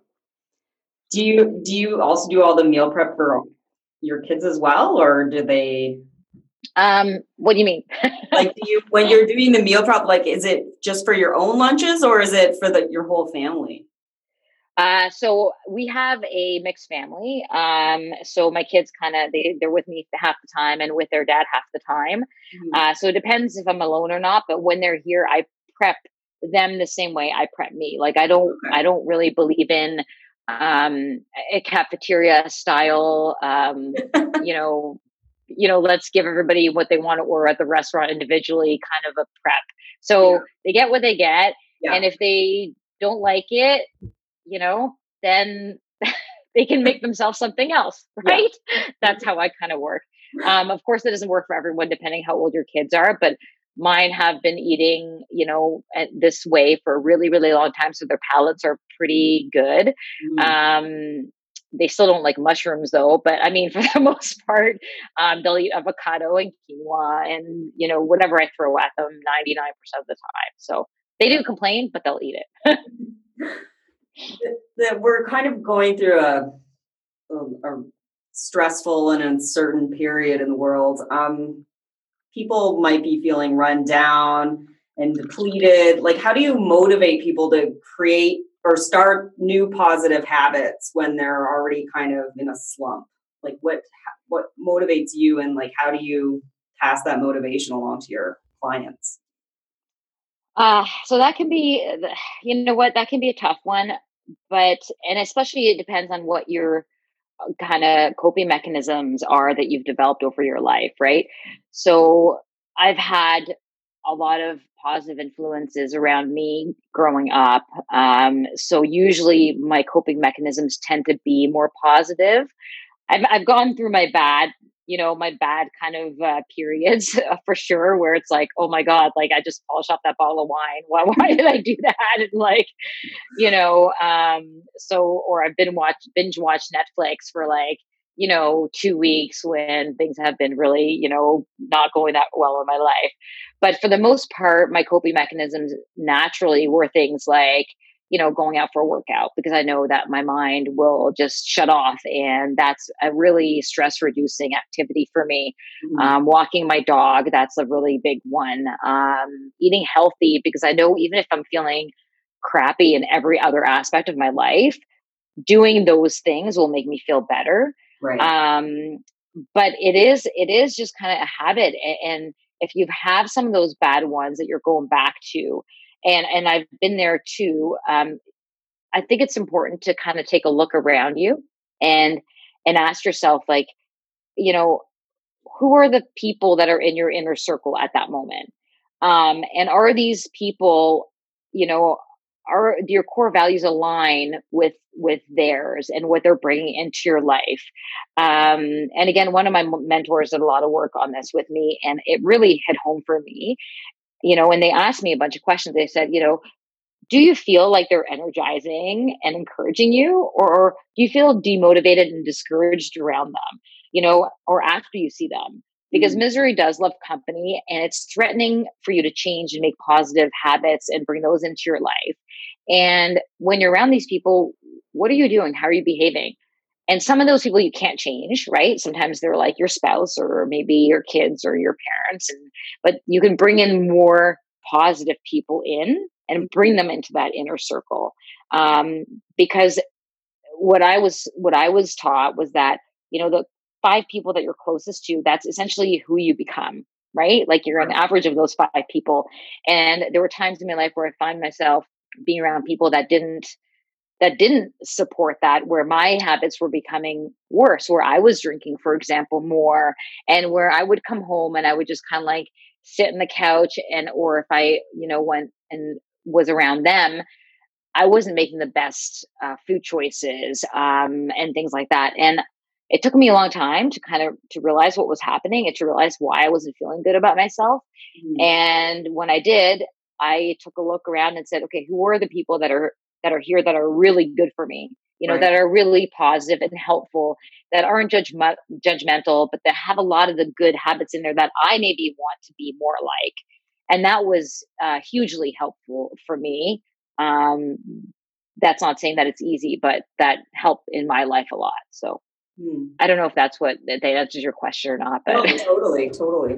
Do 1.12 1.24
you 1.24 1.62
do 1.64 1.76
you 1.76 2.02
also 2.02 2.28
do 2.30 2.42
all 2.42 2.56
the 2.56 2.64
meal 2.64 2.92
prep 2.92 3.16
for 3.16 3.42
your 4.02 4.22
kids 4.22 4.44
as 4.44 4.60
well, 4.60 5.00
or 5.00 5.30
do 5.30 5.44
they? 5.44 6.00
Um, 6.76 7.20
what 7.38 7.54
do 7.54 7.60
you 7.60 7.66
mean? 7.66 7.84
like, 8.32 8.54
do 8.56 8.70
you 8.70 8.82
when 8.90 9.10
you're 9.10 9.26
doing 9.26 9.52
the 9.52 9.62
meal 9.62 9.84
prep, 9.84 10.06
like, 10.06 10.28
is 10.28 10.46
it 10.46 10.82
just 10.84 11.06
for 11.06 11.14
your 11.14 11.36
own 11.36 11.58
lunches, 11.58 12.04
or 12.04 12.22
is 12.22 12.34
it 12.34 12.56
for 12.60 12.70
the 12.70 12.88
your 12.92 13.08
whole 13.08 13.32
family? 13.32 13.86
Uh, 14.78 15.10
so 15.10 15.54
we 15.70 15.88
have 15.88 16.22
a 16.26 16.60
mixed 16.60 16.90
family. 16.90 17.46
Um, 17.54 18.12
so 18.24 18.52
my 18.52 18.64
kids 18.64 18.92
kind 19.02 19.16
of 19.16 19.32
they 19.32 19.56
they're 19.60 19.72
with 19.72 19.88
me 19.88 20.06
half 20.14 20.36
the 20.42 20.50
time 20.54 20.82
and 20.82 20.94
with 20.96 21.10
their 21.12 21.24
dad 21.24 21.46
half 21.52 21.64
the 21.74 21.80
time. 21.88 22.22
Mm-hmm. 22.22 22.70
Uh, 22.74 22.94
so 22.94 23.08
it 23.08 23.14
depends 23.14 23.56
if 23.56 23.68
I'm 23.68 23.82
alone 23.82 24.12
or 24.12 24.20
not. 24.20 24.44
But 24.48 24.64
when 24.64 24.82
they're 24.82 25.00
here, 25.04 25.26
I 25.30 25.46
prep 25.76 25.98
them 26.42 26.78
the 26.78 26.88
same 26.88 27.14
way 27.14 27.34
I 27.36 27.48
prep 27.56 27.72
me. 27.72 27.98
Like 28.00 28.18
I 28.18 28.28
don't 28.28 28.50
okay. 28.66 28.80
I 28.80 28.84
don't 28.84 29.08
really 29.08 29.30
believe 29.30 29.70
in 29.70 30.04
um 30.48 31.22
a 31.52 31.62
cafeteria 31.62 32.48
style 32.50 33.36
um 33.42 33.94
you 34.44 34.54
know 34.54 35.00
you 35.48 35.68
know 35.68 35.80
let's 35.80 36.10
give 36.10 36.26
everybody 36.26 36.70
what 36.70 36.88
they 36.90 36.98
want 36.98 37.20
to 37.20 37.24
order 37.24 37.48
at 37.48 37.58
the 37.58 37.66
restaurant 37.66 38.12
individually 38.12 38.80
kind 38.92 39.12
of 39.12 39.24
a 39.24 39.26
prep 39.42 39.56
so 40.02 40.34
yeah. 40.34 40.40
they 40.66 40.72
get 40.72 40.90
what 40.90 41.02
they 41.02 41.16
get 41.16 41.54
yeah. 41.82 41.94
and 41.94 42.04
if 42.04 42.16
they 42.20 42.74
don't 43.00 43.20
like 43.20 43.46
it 43.50 43.84
you 44.46 44.60
know 44.60 44.96
then 45.24 45.80
they 46.56 46.66
can 46.66 46.84
make 46.84 47.02
themselves 47.02 47.38
something 47.38 47.72
else 47.72 48.06
right 48.26 48.52
yeah. 48.72 48.84
that's 49.02 49.24
how 49.24 49.40
i 49.40 49.50
kind 49.60 49.72
of 49.72 49.80
work 49.80 50.04
um, 50.44 50.70
of 50.70 50.84
course 50.84 51.06
it 51.06 51.12
doesn't 51.12 51.30
work 51.30 51.46
for 51.48 51.56
everyone 51.56 51.88
depending 51.88 52.22
how 52.26 52.36
old 52.36 52.54
your 52.54 52.66
kids 52.66 52.94
are 52.94 53.18
but 53.22 53.38
mine 53.78 54.12
have 54.12 54.42
been 54.42 54.58
eating 54.58 55.24
you 55.30 55.46
know 55.46 55.84
this 56.18 56.46
way 56.46 56.80
for 56.84 56.96
a 56.96 57.00
really 57.00 57.30
really 57.30 57.54
long 57.54 57.72
time 57.72 57.94
so 57.94 58.06
their 58.06 58.20
palates 58.32 58.64
are 58.64 58.80
pretty 58.98 59.50
good 59.52 59.94
mm. 60.38 60.44
um 60.44 61.32
they 61.80 61.88
still 61.88 62.08
don't 62.08 62.24
like 62.24 62.38
mushrooms 62.38 62.92
though 62.92 63.22
but 63.24 63.40
i 63.42 63.50
mean 63.50 63.70
for 63.72 63.82
the 63.94 64.00
most 64.00 64.46
part 64.46 64.78
um, 65.20 65.42
they'll 65.44 65.58
eat 65.58 65.72
avocado 65.76 66.36
and 66.38 66.52
quinoa 66.70 67.26
and 67.26 67.72
you 67.76 67.88
know 67.88 68.02
whatever 68.02 68.42
i 68.42 68.50
throw 68.56 68.78
at 68.78 68.92
them 68.98 69.08
99% 69.08 70.00
of 70.00 70.08
the 70.08 70.16
time. 70.16 70.54
So 70.58 70.88
they 71.20 71.30
do 71.30 71.44
complain 71.44 71.90
but 71.92 72.04
they'll 72.04 72.20
eat 72.22 72.36
it. 72.36 72.80
That 74.78 75.02
we're 75.02 75.26
kind 75.28 75.46
of 75.46 75.62
going 75.62 75.98
through 75.98 76.22
a, 76.22 76.50
a, 77.30 77.36
a 77.36 77.84
stressful 78.32 79.12
and 79.12 79.22
uncertain 79.22 79.90
period 79.92 80.40
in 80.40 80.48
the 80.48 80.56
world. 80.56 81.02
Um 81.12 81.66
people 82.34 82.80
might 82.80 83.04
be 83.04 83.22
feeling 83.22 83.56
run 83.56 83.84
down 83.84 84.68
and 84.96 85.16
depleted. 85.16 86.00
Like 86.00 86.18
how 86.18 86.32
do 86.32 86.42
you 86.42 86.58
motivate 86.58 87.24
people 87.24 87.52
to 87.52 87.74
create 87.96 88.40
or 88.66 88.76
start 88.76 89.32
new 89.38 89.70
positive 89.70 90.26
habits 90.26 90.92
when 90.94 91.16
they're 91.16 91.48
already 91.48 91.86
kind 91.94 92.18
of 92.18 92.26
in 92.38 92.50
a 92.50 92.56
slump 92.56 93.06
like 93.44 93.58
what 93.62 93.82
what 94.28 94.46
motivates 94.60 95.12
you 95.14 95.40
and 95.40 95.56
like 95.56 95.72
how 95.78 95.92
do 95.92 96.04
you 96.04 96.42
pass 96.82 97.02
that 97.04 97.20
motivation 97.20 97.74
along 97.74 98.02
to 98.02 98.08
your 98.10 98.38
clients 98.62 99.20
uh 100.58 100.86
so 101.06 101.18
that 101.18 101.36
can 101.36 101.48
be 101.48 101.86
you 102.44 102.64
know 102.64 102.76
what 102.76 102.94
that 102.96 103.08
can 103.08 103.20
be 103.20 103.30
a 103.30 103.34
tough 103.34 103.60
one 103.64 103.92
but 104.50 104.80
and 105.10 105.20
especially 105.20 105.70
it 105.70 105.78
depends 105.78 106.12
on 106.12 106.26
what 106.26 106.50
your 106.50 106.86
kind 107.60 107.84
of 107.84 108.16
coping 108.18 108.48
mechanisms 108.48 109.24
are 109.24 109.54
that 109.56 109.70
you've 109.70 109.86
developed 109.86 110.24
over 110.24 110.42
your 110.42 110.62
life, 110.62 110.94
right? 111.00 111.28
So 111.72 112.40
I've 112.78 112.98
had 112.98 113.44
a 114.08 114.14
lot 114.14 114.42
of 114.42 114.60
positive 114.82 115.20
influences 115.20 115.94
around 115.94 116.34
me 116.34 116.76
growing 116.94 117.32
up. 117.32 117.66
Um, 117.94 118.46
so 118.56 118.84
usually 118.84 119.58
my 119.60 119.84
coping 119.84 120.20
mechanisms 120.20 120.78
tend 120.82 121.06
to 121.10 121.20
be 121.26 121.48
more 121.48 121.72
positive. 121.84 122.48
I've, 123.10 123.26
I've 123.30 123.46
gone 123.46 123.76
through 123.76 123.92
my 123.92 124.08
bad 124.12 124.52
you 124.88 124.98
know, 124.98 125.16
my 125.16 125.32
bad 125.40 125.68
kind 125.82 125.96
of 125.96 126.22
uh, 126.22 126.42
periods 126.56 127.20
for 127.46 127.56
sure, 127.56 127.98
where 127.98 128.14
it's 128.14 128.32
like, 128.32 128.50
oh 128.58 128.68
my 128.68 128.84
God, 128.84 129.12
like 129.16 129.32
I 129.36 129.42
just 129.42 129.64
polished 129.68 129.90
off 129.90 130.00
that 130.04 130.18
bottle 130.18 130.44
of 130.44 130.50
wine. 130.50 130.84
Why, 130.88 131.04
why 131.04 131.36
did 131.36 131.46
I 131.46 131.58
do 131.58 131.76
that? 131.82 131.96
And 132.18 132.30
like, 132.34 132.68
you 133.38 133.52
know, 133.52 133.92
um, 134.02 134.62
so, 134.78 135.24
or 135.28 135.44
I've 135.44 135.56
been 135.56 135.76
watch, 135.76 135.96
binge 136.14 136.38
watch 136.38 136.64
Netflix 136.74 137.32
for 137.32 137.48
like, 137.48 137.80
you 138.16 138.28
know, 138.28 138.70
two 138.74 138.98
weeks 138.98 139.42
when 139.44 139.96
things 139.96 140.16
have 140.18 140.38
been 140.38 140.58
really, 140.58 140.98
you 141.00 141.10
know, 141.10 141.46
not 141.60 141.92
going 141.94 142.14
that 142.14 142.28
well 142.36 142.60
in 142.62 142.66
my 142.66 142.78
life. 142.78 143.12
But 143.62 143.80
for 143.82 143.90
the 143.90 143.98
most 143.98 144.30
part, 144.32 144.72
my 144.72 144.84
coping 144.84 145.14
mechanisms 145.14 145.74
naturally 145.98 146.68
were 146.68 146.88
things 146.88 147.26
like, 147.28 147.68
you 148.10 148.20
know, 148.20 148.32
going 148.32 148.58
out 148.58 148.70
for 148.72 148.84
a 148.84 148.86
workout 148.86 149.32
because 149.36 149.52
I 149.52 149.64
know 149.64 149.88
that 149.90 150.10
my 150.10 150.22
mind 150.22 150.70
will 150.78 151.12
just 151.18 151.46
shut 151.48 151.70
off. 151.70 152.00
And 152.06 152.56
that's 152.56 152.90
a 153.02 153.14
really 153.14 153.62
stress 153.62 154.02
reducing 154.02 154.52
activity 154.56 155.10
for 155.12 155.26
me. 155.26 155.56
Mm-hmm. 155.86 156.00
Um, 156.00 156.26
walking 156.26 156.68
my 156.68 156.82
dog, 156.82 157.30
that's 157.32 157.58
a 157.58 157.66
really 157.66 158.00
big 158.02 158.20
one. 158.24 158.66
Um, 158.86 159.52
eating 159.60 159.86
healthy 159.92 160.40
because 160.44 160.64
I 160.64 160.72
know 160.72 160.96
even 160.98 161.18
if 161.18 161.26
I'm 161.32 161.44
feeling 161.52 161.90
crappy 162.44 162.94
in 162.94 163.06
every 163.12 163.40
other 163.40 163.66
aspect 163.66 164.08
of 164.08 164.18
my 164.18 164.30
life, 164.30 164.78
doing 165.46 165.86
those 165.86 166.20
things 166.20 166.58
will 166.58 166.70
make 166.70 166.86
me 166.86 167.02
feel 167.06 167.22
better. 167.22 167.74
Right. 168.02 168.20
Um, 168.20 169.00
but 169.54 169.74
it 169.80 169.96
is, 169.96 170.28
it 170.36 170.50
is 170.50 170.76
just 170.76 170.94
kind 171.00 171.12
of 171.12 171.24
a 171.24 171.44
habit. 171.44 171.76
And 172.04 172.34
if 172.62 172.72
you 172.74 172.88
have 172.90 173.30
some 173.30 173.48
of 173.48 173.54
those 173.54 173.76
bad 173.76 174.06
ones 174.06 174.38
that 174.38 174.48
you're 174.48 174.62
going 174.64 174.88
back 174.88 175.16
to, 175.34 175.64
and 176.06 176.26
and 176.34 176.48
I've 176.48 176.68
been 176.80 176.98
there 176.98 177.22
too. 177.26 177.78
Um, 177.90 178.20
I 178.94 179.02
think 179.02 179.22
it's 179.22 179.36
important 179.36 179.82
to 179.82 179.96
kind 179.96 180.20
of 180.20 180.26
take 180.26 180.46
a 180.46 180.50
look 180.50 180.74
around 180.74 181.18
you 181.18 181.44
and 181.82 182.22
and 182.66 182.78
ask 182.78 183.04
yourself, 183.04 183.44
like, 183.48 183.68
you 184.38 184.54
know, 184.54 184.82
who 185.60 185.74
are 185.74 185.90
the 185.90 186.04
people 186.16 186.56
that 186.58 186.70
are 186.70 186.80
in 186.80 186.96
your 186.96 187.12
inner 187.12 187.36
circle 187.36 187.78
at 187.78 187.92
that 187.94 188.10
moment? 188.10 188.54
Um, 189.02 189.44
and 189.56 189.68
are 189.70 189.94
these 189.94 190.30
people, 190.38 191.12
you 191.52 191.68
know, 191.68 191.98
are 192.50 192.76
your 192.88 193.04
core 193.04 193.32
values 193.32 193.64
align 193.64 194.36
with 194.52 194.74
with 194.94 195.22
theirs 195.30 195.90
and 195.90 196.08
what 196.08 196.24
they're 196.24 196.38
bringing 196.38 196.74
into 196.76 197.02
your 197.06 197.22
life. 197.22 197.64
Um, 198.18 198.88
and 198.96 199.10
again 199.10 199.32
one 199.32 199.48
of 199.48 199.54
my 199.54 199.66
mentors 199.82 200.30
did 200.32 200.42
a 200.42 200.46
lot 200.46 200.64
of 200.64 200.72
work 200.72 200.94
on 200.96 201.12
this 201.12 201.32
with 201.34 201.50
me 201.50 201.80
and 201.84 202.00
it 202.06 202.22
really 202.24 202.62
hit 202.68 202.78
home 202.84 203.02
for 203.06 203.20
me. 203.22 203.58
You 204.24 204.36
know 204.36 204.48
when 204.48 204.60
they 204.60 204.72
asked 204.72 205.04
me 205.04 205.14
a 205.14 205.18
bunch 205.18 205.36
of 205.36 205.42
questions 205.42 205.76
they 205.76 205.88
said 205.88 206.10
you 206.12 206.22
know 206.22 206.42
do 207.10 207.20
you 207.20 207.36
feel 207.36 207.72
like 207.72 207.88
they're 207.90 208.12
energizing 208.12 209.18
and 209.24 209.36
encouraging 209.36 209.94
you 209.94 210.30
or 210.34 210.76
do 210.96 211.04
you 211.04 211.10
feel 211.10 211.40
demotivated 211.42 212.08
and 212.08 212.26
discouraged 212.26 212.98
around 212.98 213.28
them 213.28 213.60
you 213.92 214.02
know 214.02 214.30
or 214.48 214.64
after 214.64 214.98
you 214.98 215.10
see 215.10 215.28
them 215.28 215.62
because 215.92 216.12
mm-hmm. 216.12 216.20
misery 216.20 216.56
does 216.56 216.80
love 216.80 216.94
company 217.08 217.62
and 217.70 217.84
it's 217.84 218.08
threatening 218.14 218.66
for 218.84 218.92
you 218.92 219.02
to 219.04 219.12
change 219.14 219.54
and 219.54 219.62
make 219.62 219.76
positive 219.78 220.30
habits 220.44 220.88
and 220.90 221.06
bring 221.06 221.22
those 221.22 221.44
into 221.44 221.64
your 221.66 221.80
life. 221.80 222.16
And 222.70 223.20
when 223.38 223.62
you're 223.62 223.72
around 223.72 223.92
these 223.92 224.08
people 224.08 224.52
what 224.94 225.12
are 225.12 225.16
you 225.16 225.28
doing? 225.28 225.54
How 225.54 225.68
are 225.68 225.74
you 225.74 225.84
behaving? 225.84 226.36
And 226.88 227.04
some 227.04 227.20
of 227.20 227.28
those 227.28 227.44
people 227.44 227.60
you 227.60 227.72
can't 227.72 228.00
change 228.00 228.48
right? 228.50 228.80
Sometimes 228.80 229.20
they're 229.20 229.38
like 229.38 229.60
your 229.60 229.68
spouse 229.68 230.18
or 230.18 230.46
maybe 230.48 230.76
your 230.76 231.04
kids 231.04 231.44
or 231.46 231.58
your 231.58 231.76
parents 232.10 232.30
and 232.30 232.52
but 232.84 233.02
you 233.08 233.22
can 233.22 233.36
bring 233.36 233.60
in 233.60 233.90
more 233.90 234.38
positive 234.72 235.18
people 235.30 235.62
in 235.66 236.08
and 236.28 236.50
bring 236.50 236.76
them 236.76 236.90
into 236.90 237.10
that 237.14 237.36
inner 237.36 237.58
circle. 237.58 238.14
Um, 238.52 239.06
because 239.38 239.80
what 240.58 240.82
i 240.82 240.98
was 240.98 241.32
what 241.36 241.54
i 241.54 241.70
was 241.70 241.96
taught 241.96 242.38
was 242.38 242.52
that 242.54 242.80
you 243.12 243.22
know 243.22 243.30
the 243.30 243.44
five 243.86 244.06
people 244.10 244.34
that 244.34 244.44
you're 244.44 244.56
closest 244.60 245.06
to 245.06 245.22
that's 245.26 245.46
essentially 245.46 246.04
who 246.08 246.18
you 246.18 246.36
become 246.36 246.86
right? 247.18 247.48
Like 247.48 247.62
you're 247.66 247.80
an 247.80 247.94
average 247.94 248.26
of 248.26 248.36
those 248.36 248.56
five 248.56 248.70
people. 248.90 249.30
And 249.68 250.04
there 250.12 250.20
were 250.20 250.28
times 250.28 250.62
in 250.62 250.68
my 250.68 250.74
life 250.74 250.92
where 250.96 251.08
i 251.08 251.12
find 251.18 251.40
myself 251.40 251.86
being 252.26 252.42
around 252.42 252.66
people 252.66 252.92
that 252.92 253.08
didn't 253.10 253.48
that 254.22 254.38
didn't 254.38 254.74
support 254.84 255.38
that 255.42 255.68
where 255.68 255.86
my 255.86 256.18
habits 256.22 256.60
were 256.60 256.70
becoming 256.70 257.34
worse 257.50 257.90
where 257.90 258.02
i 258.02 258.20
was 258.20 258.42
drinking 258.42 258.78
for 258.82 258.96
example 258.96 259.42
more 259.42 259.94
and 260.30 260.52
where 260.52 260.72
i 260.72 260.82
would 260.84 261.04
come 261.04 261.22
home 261.22 261.56
and 261.56 261.68
i 261.68 261.74
would 261.74 261.88
just 261.88 262.04
kind 262.10 262.22
of 262.22 262.26
like 262.26 262.48
sit 262.84 263.10
in 263.10 263.20
the 263.20 263.28
couch 263.28 263.74
and 263.92 264.10
or 264.14 264.40
if 264.40 264.46
i 264.52 264.80
you 264.94 265.08
know 265.08 265.22
went 265.22 265.52
and 265.72 266.00
was 266.26 266.50
around 266.50 266.86
them, 266.86 267.22
I 267.94 268.08
wasn't 268.08 268.36
making 268.36 268.60
the 268.60 268.66
best 268.66 269.26
uh, 269.44 269.56
food 269.68 269.84
choices 269.84 270.66
um, 270.74 271.30
and 271.38 271.54
things 271.54 271.72
like 271.72 271.90
that. 271.90 272.14
And 272.18 272.42
it 272.90 273.02
took 273.02 273.16
me 273.16 273.30
a 273.30 273.34
long 273.34 273.50
time 273.50 273.90
to 273.90 274.00
kind 274.00 274.24
of 274.24 274.36
to 274.52 274.62
realize 274.62 274.98
what 274.98 275.08
was 275.08 275.22
happening 275.22 275.68
and 275.68 275.76
to 275.78 275.86
realize 275.86 276.16
why 276.20 276.46
I 276.46 276.50
wasn't 276.50 276.76
feeling 276.78 277.04
good 277.04 277.16
about 277.16 277.36
myself. 277.36 277.82
Mm-hmm. 278.24 278.42
And 278.42 279.08
when 279.12 279.30
I 279.30 279.40
did, 279.40 279.84
I 280.20 280.56
took 280.62 280.78
a 280.78 280.82
look 280.82 281.08
around 281.08 281.38
and 281.38 281.48
said, 281.48 281.64
okay, 281.64 281.86
who 281.90 282.08
are 282.08 282.20
the 282.20 282.28
people 282.28 282.60
that 282.60 282.72
are 282.72 282.94
that 283.24 283.34
are 283.34 283.42
here 283.42 283.62
that 283.64 283.76
are 283.76 283.90
really 283.90 284.32
good 284.36 284.50
for 284.56 284.66
me? 284.66 284.92
You 285.20 285.30
know, 285.30 285.36
right. 285.36 285.42
that 285.42 285.54
are 285.54 285.68
really 285.68 286.12
positive 286.16 286.60
and 286.62 286.78
helpful, 286.78 287.38
that 287.72 287.86
aren't 287.86 288.12
judgm- 288.12 288.58
judgmental, 288.86 289.48
but 289.50 289.62
that 289.64 289.74
have 289.74 289.98
a 289.98 290.02
lot 290.02 290.30
of 290.30 290.36
the 290.36 290.52
good 290.58 290.76
habits 290.76 291.14
in 291.14 291.22
there 291.22 291.34
that 291.34 291.52
I 291.64 291.78
maybe 291.78 292.14
want 292.18 292.38
to 292.44 292.54
be 292.58 292.76
more 292.78 292.98
like 293.02 293.34
and 293.90 294.06
that 294.06 294.26
was 294.26 294.66
uh, 294.82 295.00
hugely 295.10 295.54
helpful 295.58 296.12
for 296.26 296.38
me 296.38 296.82
um, 297.20 297.78
that's 298.62 298.82
not 298.82 299.00
saying 299.00 299.16
that 299.16 299.28
it's 299.28 299.42
easy 299.42 299.80
but 299.82 300.04
that 300.20 300.40
helped 300.54 300.86
in 300.90 301.08
my 301.08 301.24
life 301.24 301.48
a 301.52 301.56
lot 301.56 301.74
so 301.92 302.22
hmm. 302.60 302.86
i 303.00 303.08
don't 303.08 303.18
know 303.18 303.26
if 303.26 303.36
that's 303.36 303.60
what 303.60 303.78
that 303.86 304.04
answers 304.04 304.44
your 304.44 304.54
question 304.54 304.92
or 304.92 304.98
not 304.98 305.22
but 305.26 305.34
no, 305.34 305.58
totally 305.58 306.10
totally. 306.10 306.58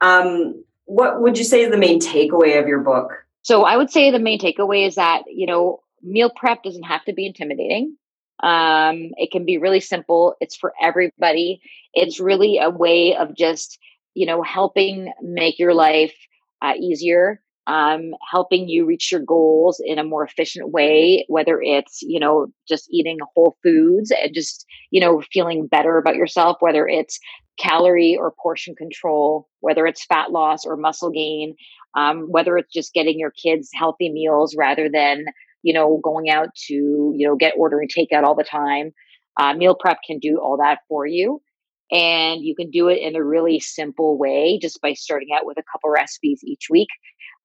Um, 0.00 0.64
what 0.86 1.22
would 1.22 1.38
you 1.38 1.44
say 1.44 1.62
is 1.62 1.70
the 1.70 1.78
main 1.78 1.98
takeaway 1.98 2.60
of 2.60 2.68
your 2.68 2.80
book? 2.80 3.12
So 3.42 3.64
i 3.64 3.76
would 3.76 3.90
say 3.90 4.10
the 4.10 4.18
main 4.18 4.38
takeaway 4.38 4.86
is 4.86 4.96
that 4.96 5.22
you 5.28 5.46
know 5.46 5.80
meal 6.02 6.30
prep 6.34 6.62
doesn't 6.62 6.84
have 6.84 7.04
to 7.06 7.12
be 7.12 7.26
intimidating. 7.26 7.96
Um, 8.42 9.12
it 9.16 9.30
can 9.30 9.46
be 9.46 9.58
really 9.58 9.80
simple. 9.80 10.36
It's 10.40 10.56
for 10.56 10.74
everybody. 10.80 11.62
It's 11.94 12.20
really 12.20 12.58
a 12.58 12.68
way 12.68 13.16
of 13.16 13.34
just 13.34 13.78
you 14.14 14.26
know 14.26 14.42
helping 14.42 15.12
make 15.22 15.58
your 15.58 15.74
life 15.74 16.14
uh, 16.62 16.74
easier 16.78 17.40
um, 17.66 18.12
helping 18.30 18.68
you 18.68 18.84
reach 18.84 19.10
your 19.10 19.20
goals 19.20 19.80
in 19.84 19.98
a 19.98 20.04
more 20.04 20.24
efficient 20.24 20.70
way 20.70 21.24
whether 21.28 21.60
it's 21.62 22.02
you 22.02 22.20
know 22.20 22.46
just 22.68 22.88
eating 22.90 23.18
whole 23.34 23.56
foods 23.62 24.12
and 24.22 24.34
just 24.34 24.66
you 24.90 25.00
know 25.00 25.22
feeling 25.32 25.66
better 25.66 25.96
about 25.96 26.16
yourself 26.16 26.56
whether 26.60 26.86
it's 26.86 27.18
calorie 27.58 28.16
or 28.18 28.34
portion 28.42 28.74
control 28.74 29.48
whether 29.60 29.86
it's 29.86 30.04
fat 30.04 30.30
loss 30.30 30.66
or 30.66 30.76
muscle 30.76 31.10
gain 31.10 31.54
um, 31.96 32.22
whether 32.30 32.58
it's 32.58 32.72
just 32.72 32.92
getting 32.92 33.18
your 33.18 33.30
kids 33.30 33.70
healthy 33.74 34.10
meals 34.10 34.54
rather 34.56 34.88
than 34.88 35.24
you 35.62 35.72
know 35.72 36.00
going 36.02 36.28
out 36.28 36.48
to 36.54 36.74
you 37.16 37.26
know 37.26 37.36
get 37.36 37.54
ordering 37.56 37.88
takeout 37.88 38.24
all 38.24 38.34
the 38.34 38.44
time 38.44 38.92
uh, 39.40 39.54
meal 39.54 39.74
prep 39.74 39.98
can 40.06 40.18
do 40.18 40.38
all 40.38 40.58
that 40.58 40.80
for 40.88 41.06
you 41.06 41.40
and 41.92 42.42
you 42.42 42.54
can 42.54 42.70
do 42.70 42.88
it 42.88 43.00
in 43.00 43.14
a 43.14 43.22
really 43.22 43.60
simple 43.60 44.18
way 44.18 44.58
just 44.60 44.80
by 44.80 44.94
starting 44.94 45.28
out 45.34 45.46
with 45.46 45.58
a 45.58 45.62
couple 45.70 45.90
recipes 45.90 46.40
each 46.42 46.68
week. 46.70 46.88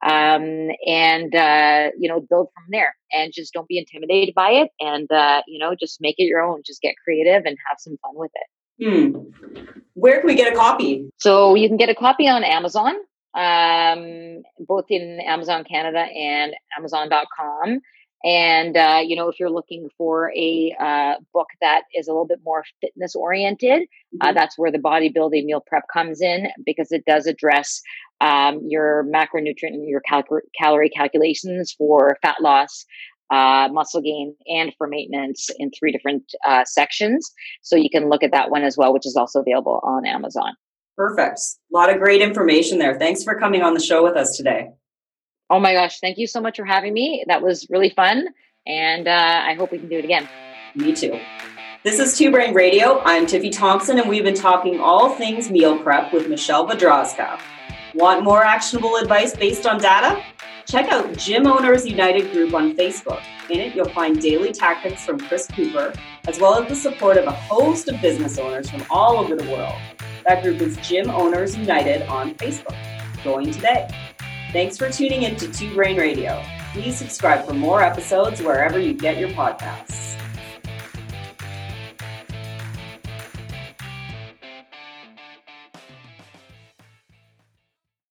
Um, 0.02 0.70
and, 0.86 1.36
uh, 1.36 1.90
you 1.98 2.08
know, 2.08 2.22
build 2.22 2.48
from 2.54 2.64
there 2.70 2.96
and 3.12 3.34
just 3.34 3.54
don't 3.54 3.68
be 3.68 3.78
intimidated 3.78 4.34
by 4.34 4.52
it. 4.52 4.70
And, 4.80 5.12
uh, 5.12 5.42
you 5.48 5.60
know, 5.60 5.76
just 5.78 6.00
make 6.00 6.16
it 6.18 6.24
your 6.24 6.42
own. 6.42 6.62
Just 6.66 6.82
get 6.82 6.96
creative 7.04 7.44
and 7.46 7.58
have 7.68 7.78
some 7.80 7.98
fun 8.02 8.14
with 8.16 8.32
it. 8.34 8.48
Hmm. 8.82 9.18
Where 9.94 10.20
can 10.20 10.28
we 10.28 10.36
get 10.36 10.54
a 10.54 10.56
copy? 10.56 11.10
So 11.18 11.56
you 11.56 11.68
can 11.68 11.78
get 11.78 11.90
a 11.90 11.96
copy 11.96 12.30
on 12.30 12.46
Amazon, 12.46 12.94
um, 13.34 14.44
both 14.66 14.86
in 14.90 15.20
Amazon 15.26 15.66
Canada 15.66 16.00
and 16.00 16.54
Amazon.com. 16.78 17.82
And, 18.24 18.76
uh, 18.76 19.02
you 19.06 19.16
know, 19.16 19.30
if 19.30 19.40
you're 19.40 19.50
looking 19.50 19.90
for 19.98 20.32
a 20.36 20.76
uh, 20.80 21.16
book 21.34 21.48
that 21.62 21.84
is 21.96 22.08
a 22.08 22.12
little 22.12 22.28
bit 22.28 22.40
more 22.44 22.64
fitness 22.82 23.16
oriented, 23.16 23.82
uh, 23.82 23.84
mm-hmm. 23.84 24.28
uh, 24.28 24.32
that's 24.34 24.58
where 24.58 24.72
the 24.72 24.78
bodybuilding 24.78 25.46
meal 25.46 25.64
prep 25.66 25.84
comes 25.92 26.22
in 26.22 26.48
because 26.66 26.92
it 26.92 27.06
does 27.06 27.28
address 27.28 27.82
um, 28.22 28.60
your 28.68 29.06
macronutrient 29.06 29.74
and 29.74 29.88
your 29.88 30.02
cal- 30.02 30.24
calorie 30.58 30.90
calculations 30.90 31.74
for 31.78 32.18
fat 32.22 32.42
loss, 32.42 32.86
uh, 33.32 33.70
muscle 33.72 34.02
gain, 34.02 34.36
and 34.48 34.74
for 34.78 34.88
maintenance 34.88 35.50
in 35.58 35.72
three 35.72 35.92
different 35.92 36.24
uh, 36.46 36.66
sections. 36.66 37.32
So 37.62 37.78
you 37.78 37.90
can 37.90 38.10
look 38.10 38.24
at 38.24 38.32
that 38.32 38.50
one 38.50 38.64
as 38.64 38.76
well, 38.76 38.94
which 38.94 39.06
is 39.06 39.16
also 39.16 39.40
available 39.40 39.80
on 39.84 40.06
Amazon. 40.06 40.54
Perfect. 40.98 41.40
A 41.72 41.78
lot 41.78 41.90
of 41.90 42.00
great 42.00 42.22
information 42.22 42.80
there. 42.80 43.00
Thanks 43.00 43.24
for 43.24 43.40
coming 43.40 43.62
on 43.62 43.74
the 43.74 43.80
show 43.80 44.04
with 44.04 44.18
us 44.18 44.36
today. 44.36 44.72
Oh 45.52 45.60
my 45.60 45.74
gosh, 45.74 46.00
thank 46.00 46.20
you 46.20 46.28
so 46.28 46.40
much 46.40 46.58
for 46.58 46.66
having 46.66 46.94
me. 46.94 47.24
That 47.28 47.42
was 47.42 47.68
really 47.72 47.90
fun. 47.90 48.28
And 48.68 49.08
uh, 49.08 49.42
I 49.44 49.56
hope 49.56 49.72
we 49.72 49.80
can 49.80 49.90
do 49.90 49.98
it 49.98 50.06
again. 50.06 50.30
Me 50.76 50.94
too. 50.94 51.20
This 51.84 51.98
is 51.98 52.16
Two 52.16 52.30
Brain 52.30 52.54
Radio. 52.54 53.00
I'm 53.00 53.26
Tiffy 53.26 53.52
Thompson, 53.52 53.98
and 53.98 54.08
we've 54.08 54.24
been 54.24 54.36
talking 54.36 54.80
all 54.80 55.16
things 55.16 55.50
meal 55.50 55.80
prep 55.80 56.14
with 56.14 56.30
Michelle 56.30 56.68
Vodrazka. 56.68 57.40
Want 57.96 58.24
more 58.24 58.44
actionable 58.44 58.98
advice 58.98 59.36
based 59.36 59.66
on 59.66 59.82
data? 59.82 60.24
Check 60.68 60.92
out 60.92 61.18
Gym 61.18 61.48
Owners 61.48 61.88
United 61.88 62.32
Group 62.32 62.54
on 62.54 62.76
Facebook. 62.76 63.24
In 63.50 63.60
it, 63.60 63.76
you'll 63.76 63.90
find 63.90 64.22
daily 64.22 64.52
tactics 64.52 65.04
from 65.04 65.20
Chris 65.20 65.48
Cooper, 65.48 65.94
as 66.28 66.40
well 66.40 66.62
as 66.62 66.70
the 66.70 66.76
support 66.76 67.18
of 67.18 67.26
a 67.26 67.32
host 67.32 67.88
of 67.88 68.00
business 68.02 68.38
owners 68.38 68.70
from 68.70 68.84
all 68.92 69.18
over 69.18 69.36
the 69.36 69.50
world. 69.50 69.74
That 70.28 70.44
group 70.44 70.62
is 70.62 70.78
Gym 70.78 71.10
Owners 71.10 71.58
United 71.58 72.04
on 72.08 72.36
Facebook. 72.36 72.78
Join 73.24 73.50
today. 73.52 73.88
Thanks 74.52 74.78
for 74.80 74.90
tuning 74.90 75.24
in 75.24 75.36
to 75.36 75.52
Two 75.52 75.72
Brain 75.76 75.96
Radio. 75.96 76.44
Please 76.74 76.98
subscribe 76.98 77.46
for 77.46 77.54
more 77.54 77.84
episodes 77.84 78.42
wherever 78.42 78.80
you 78.80 78.94
get 78.96 79.20
your 79.20 79.30
podcasts. 79.30 80.09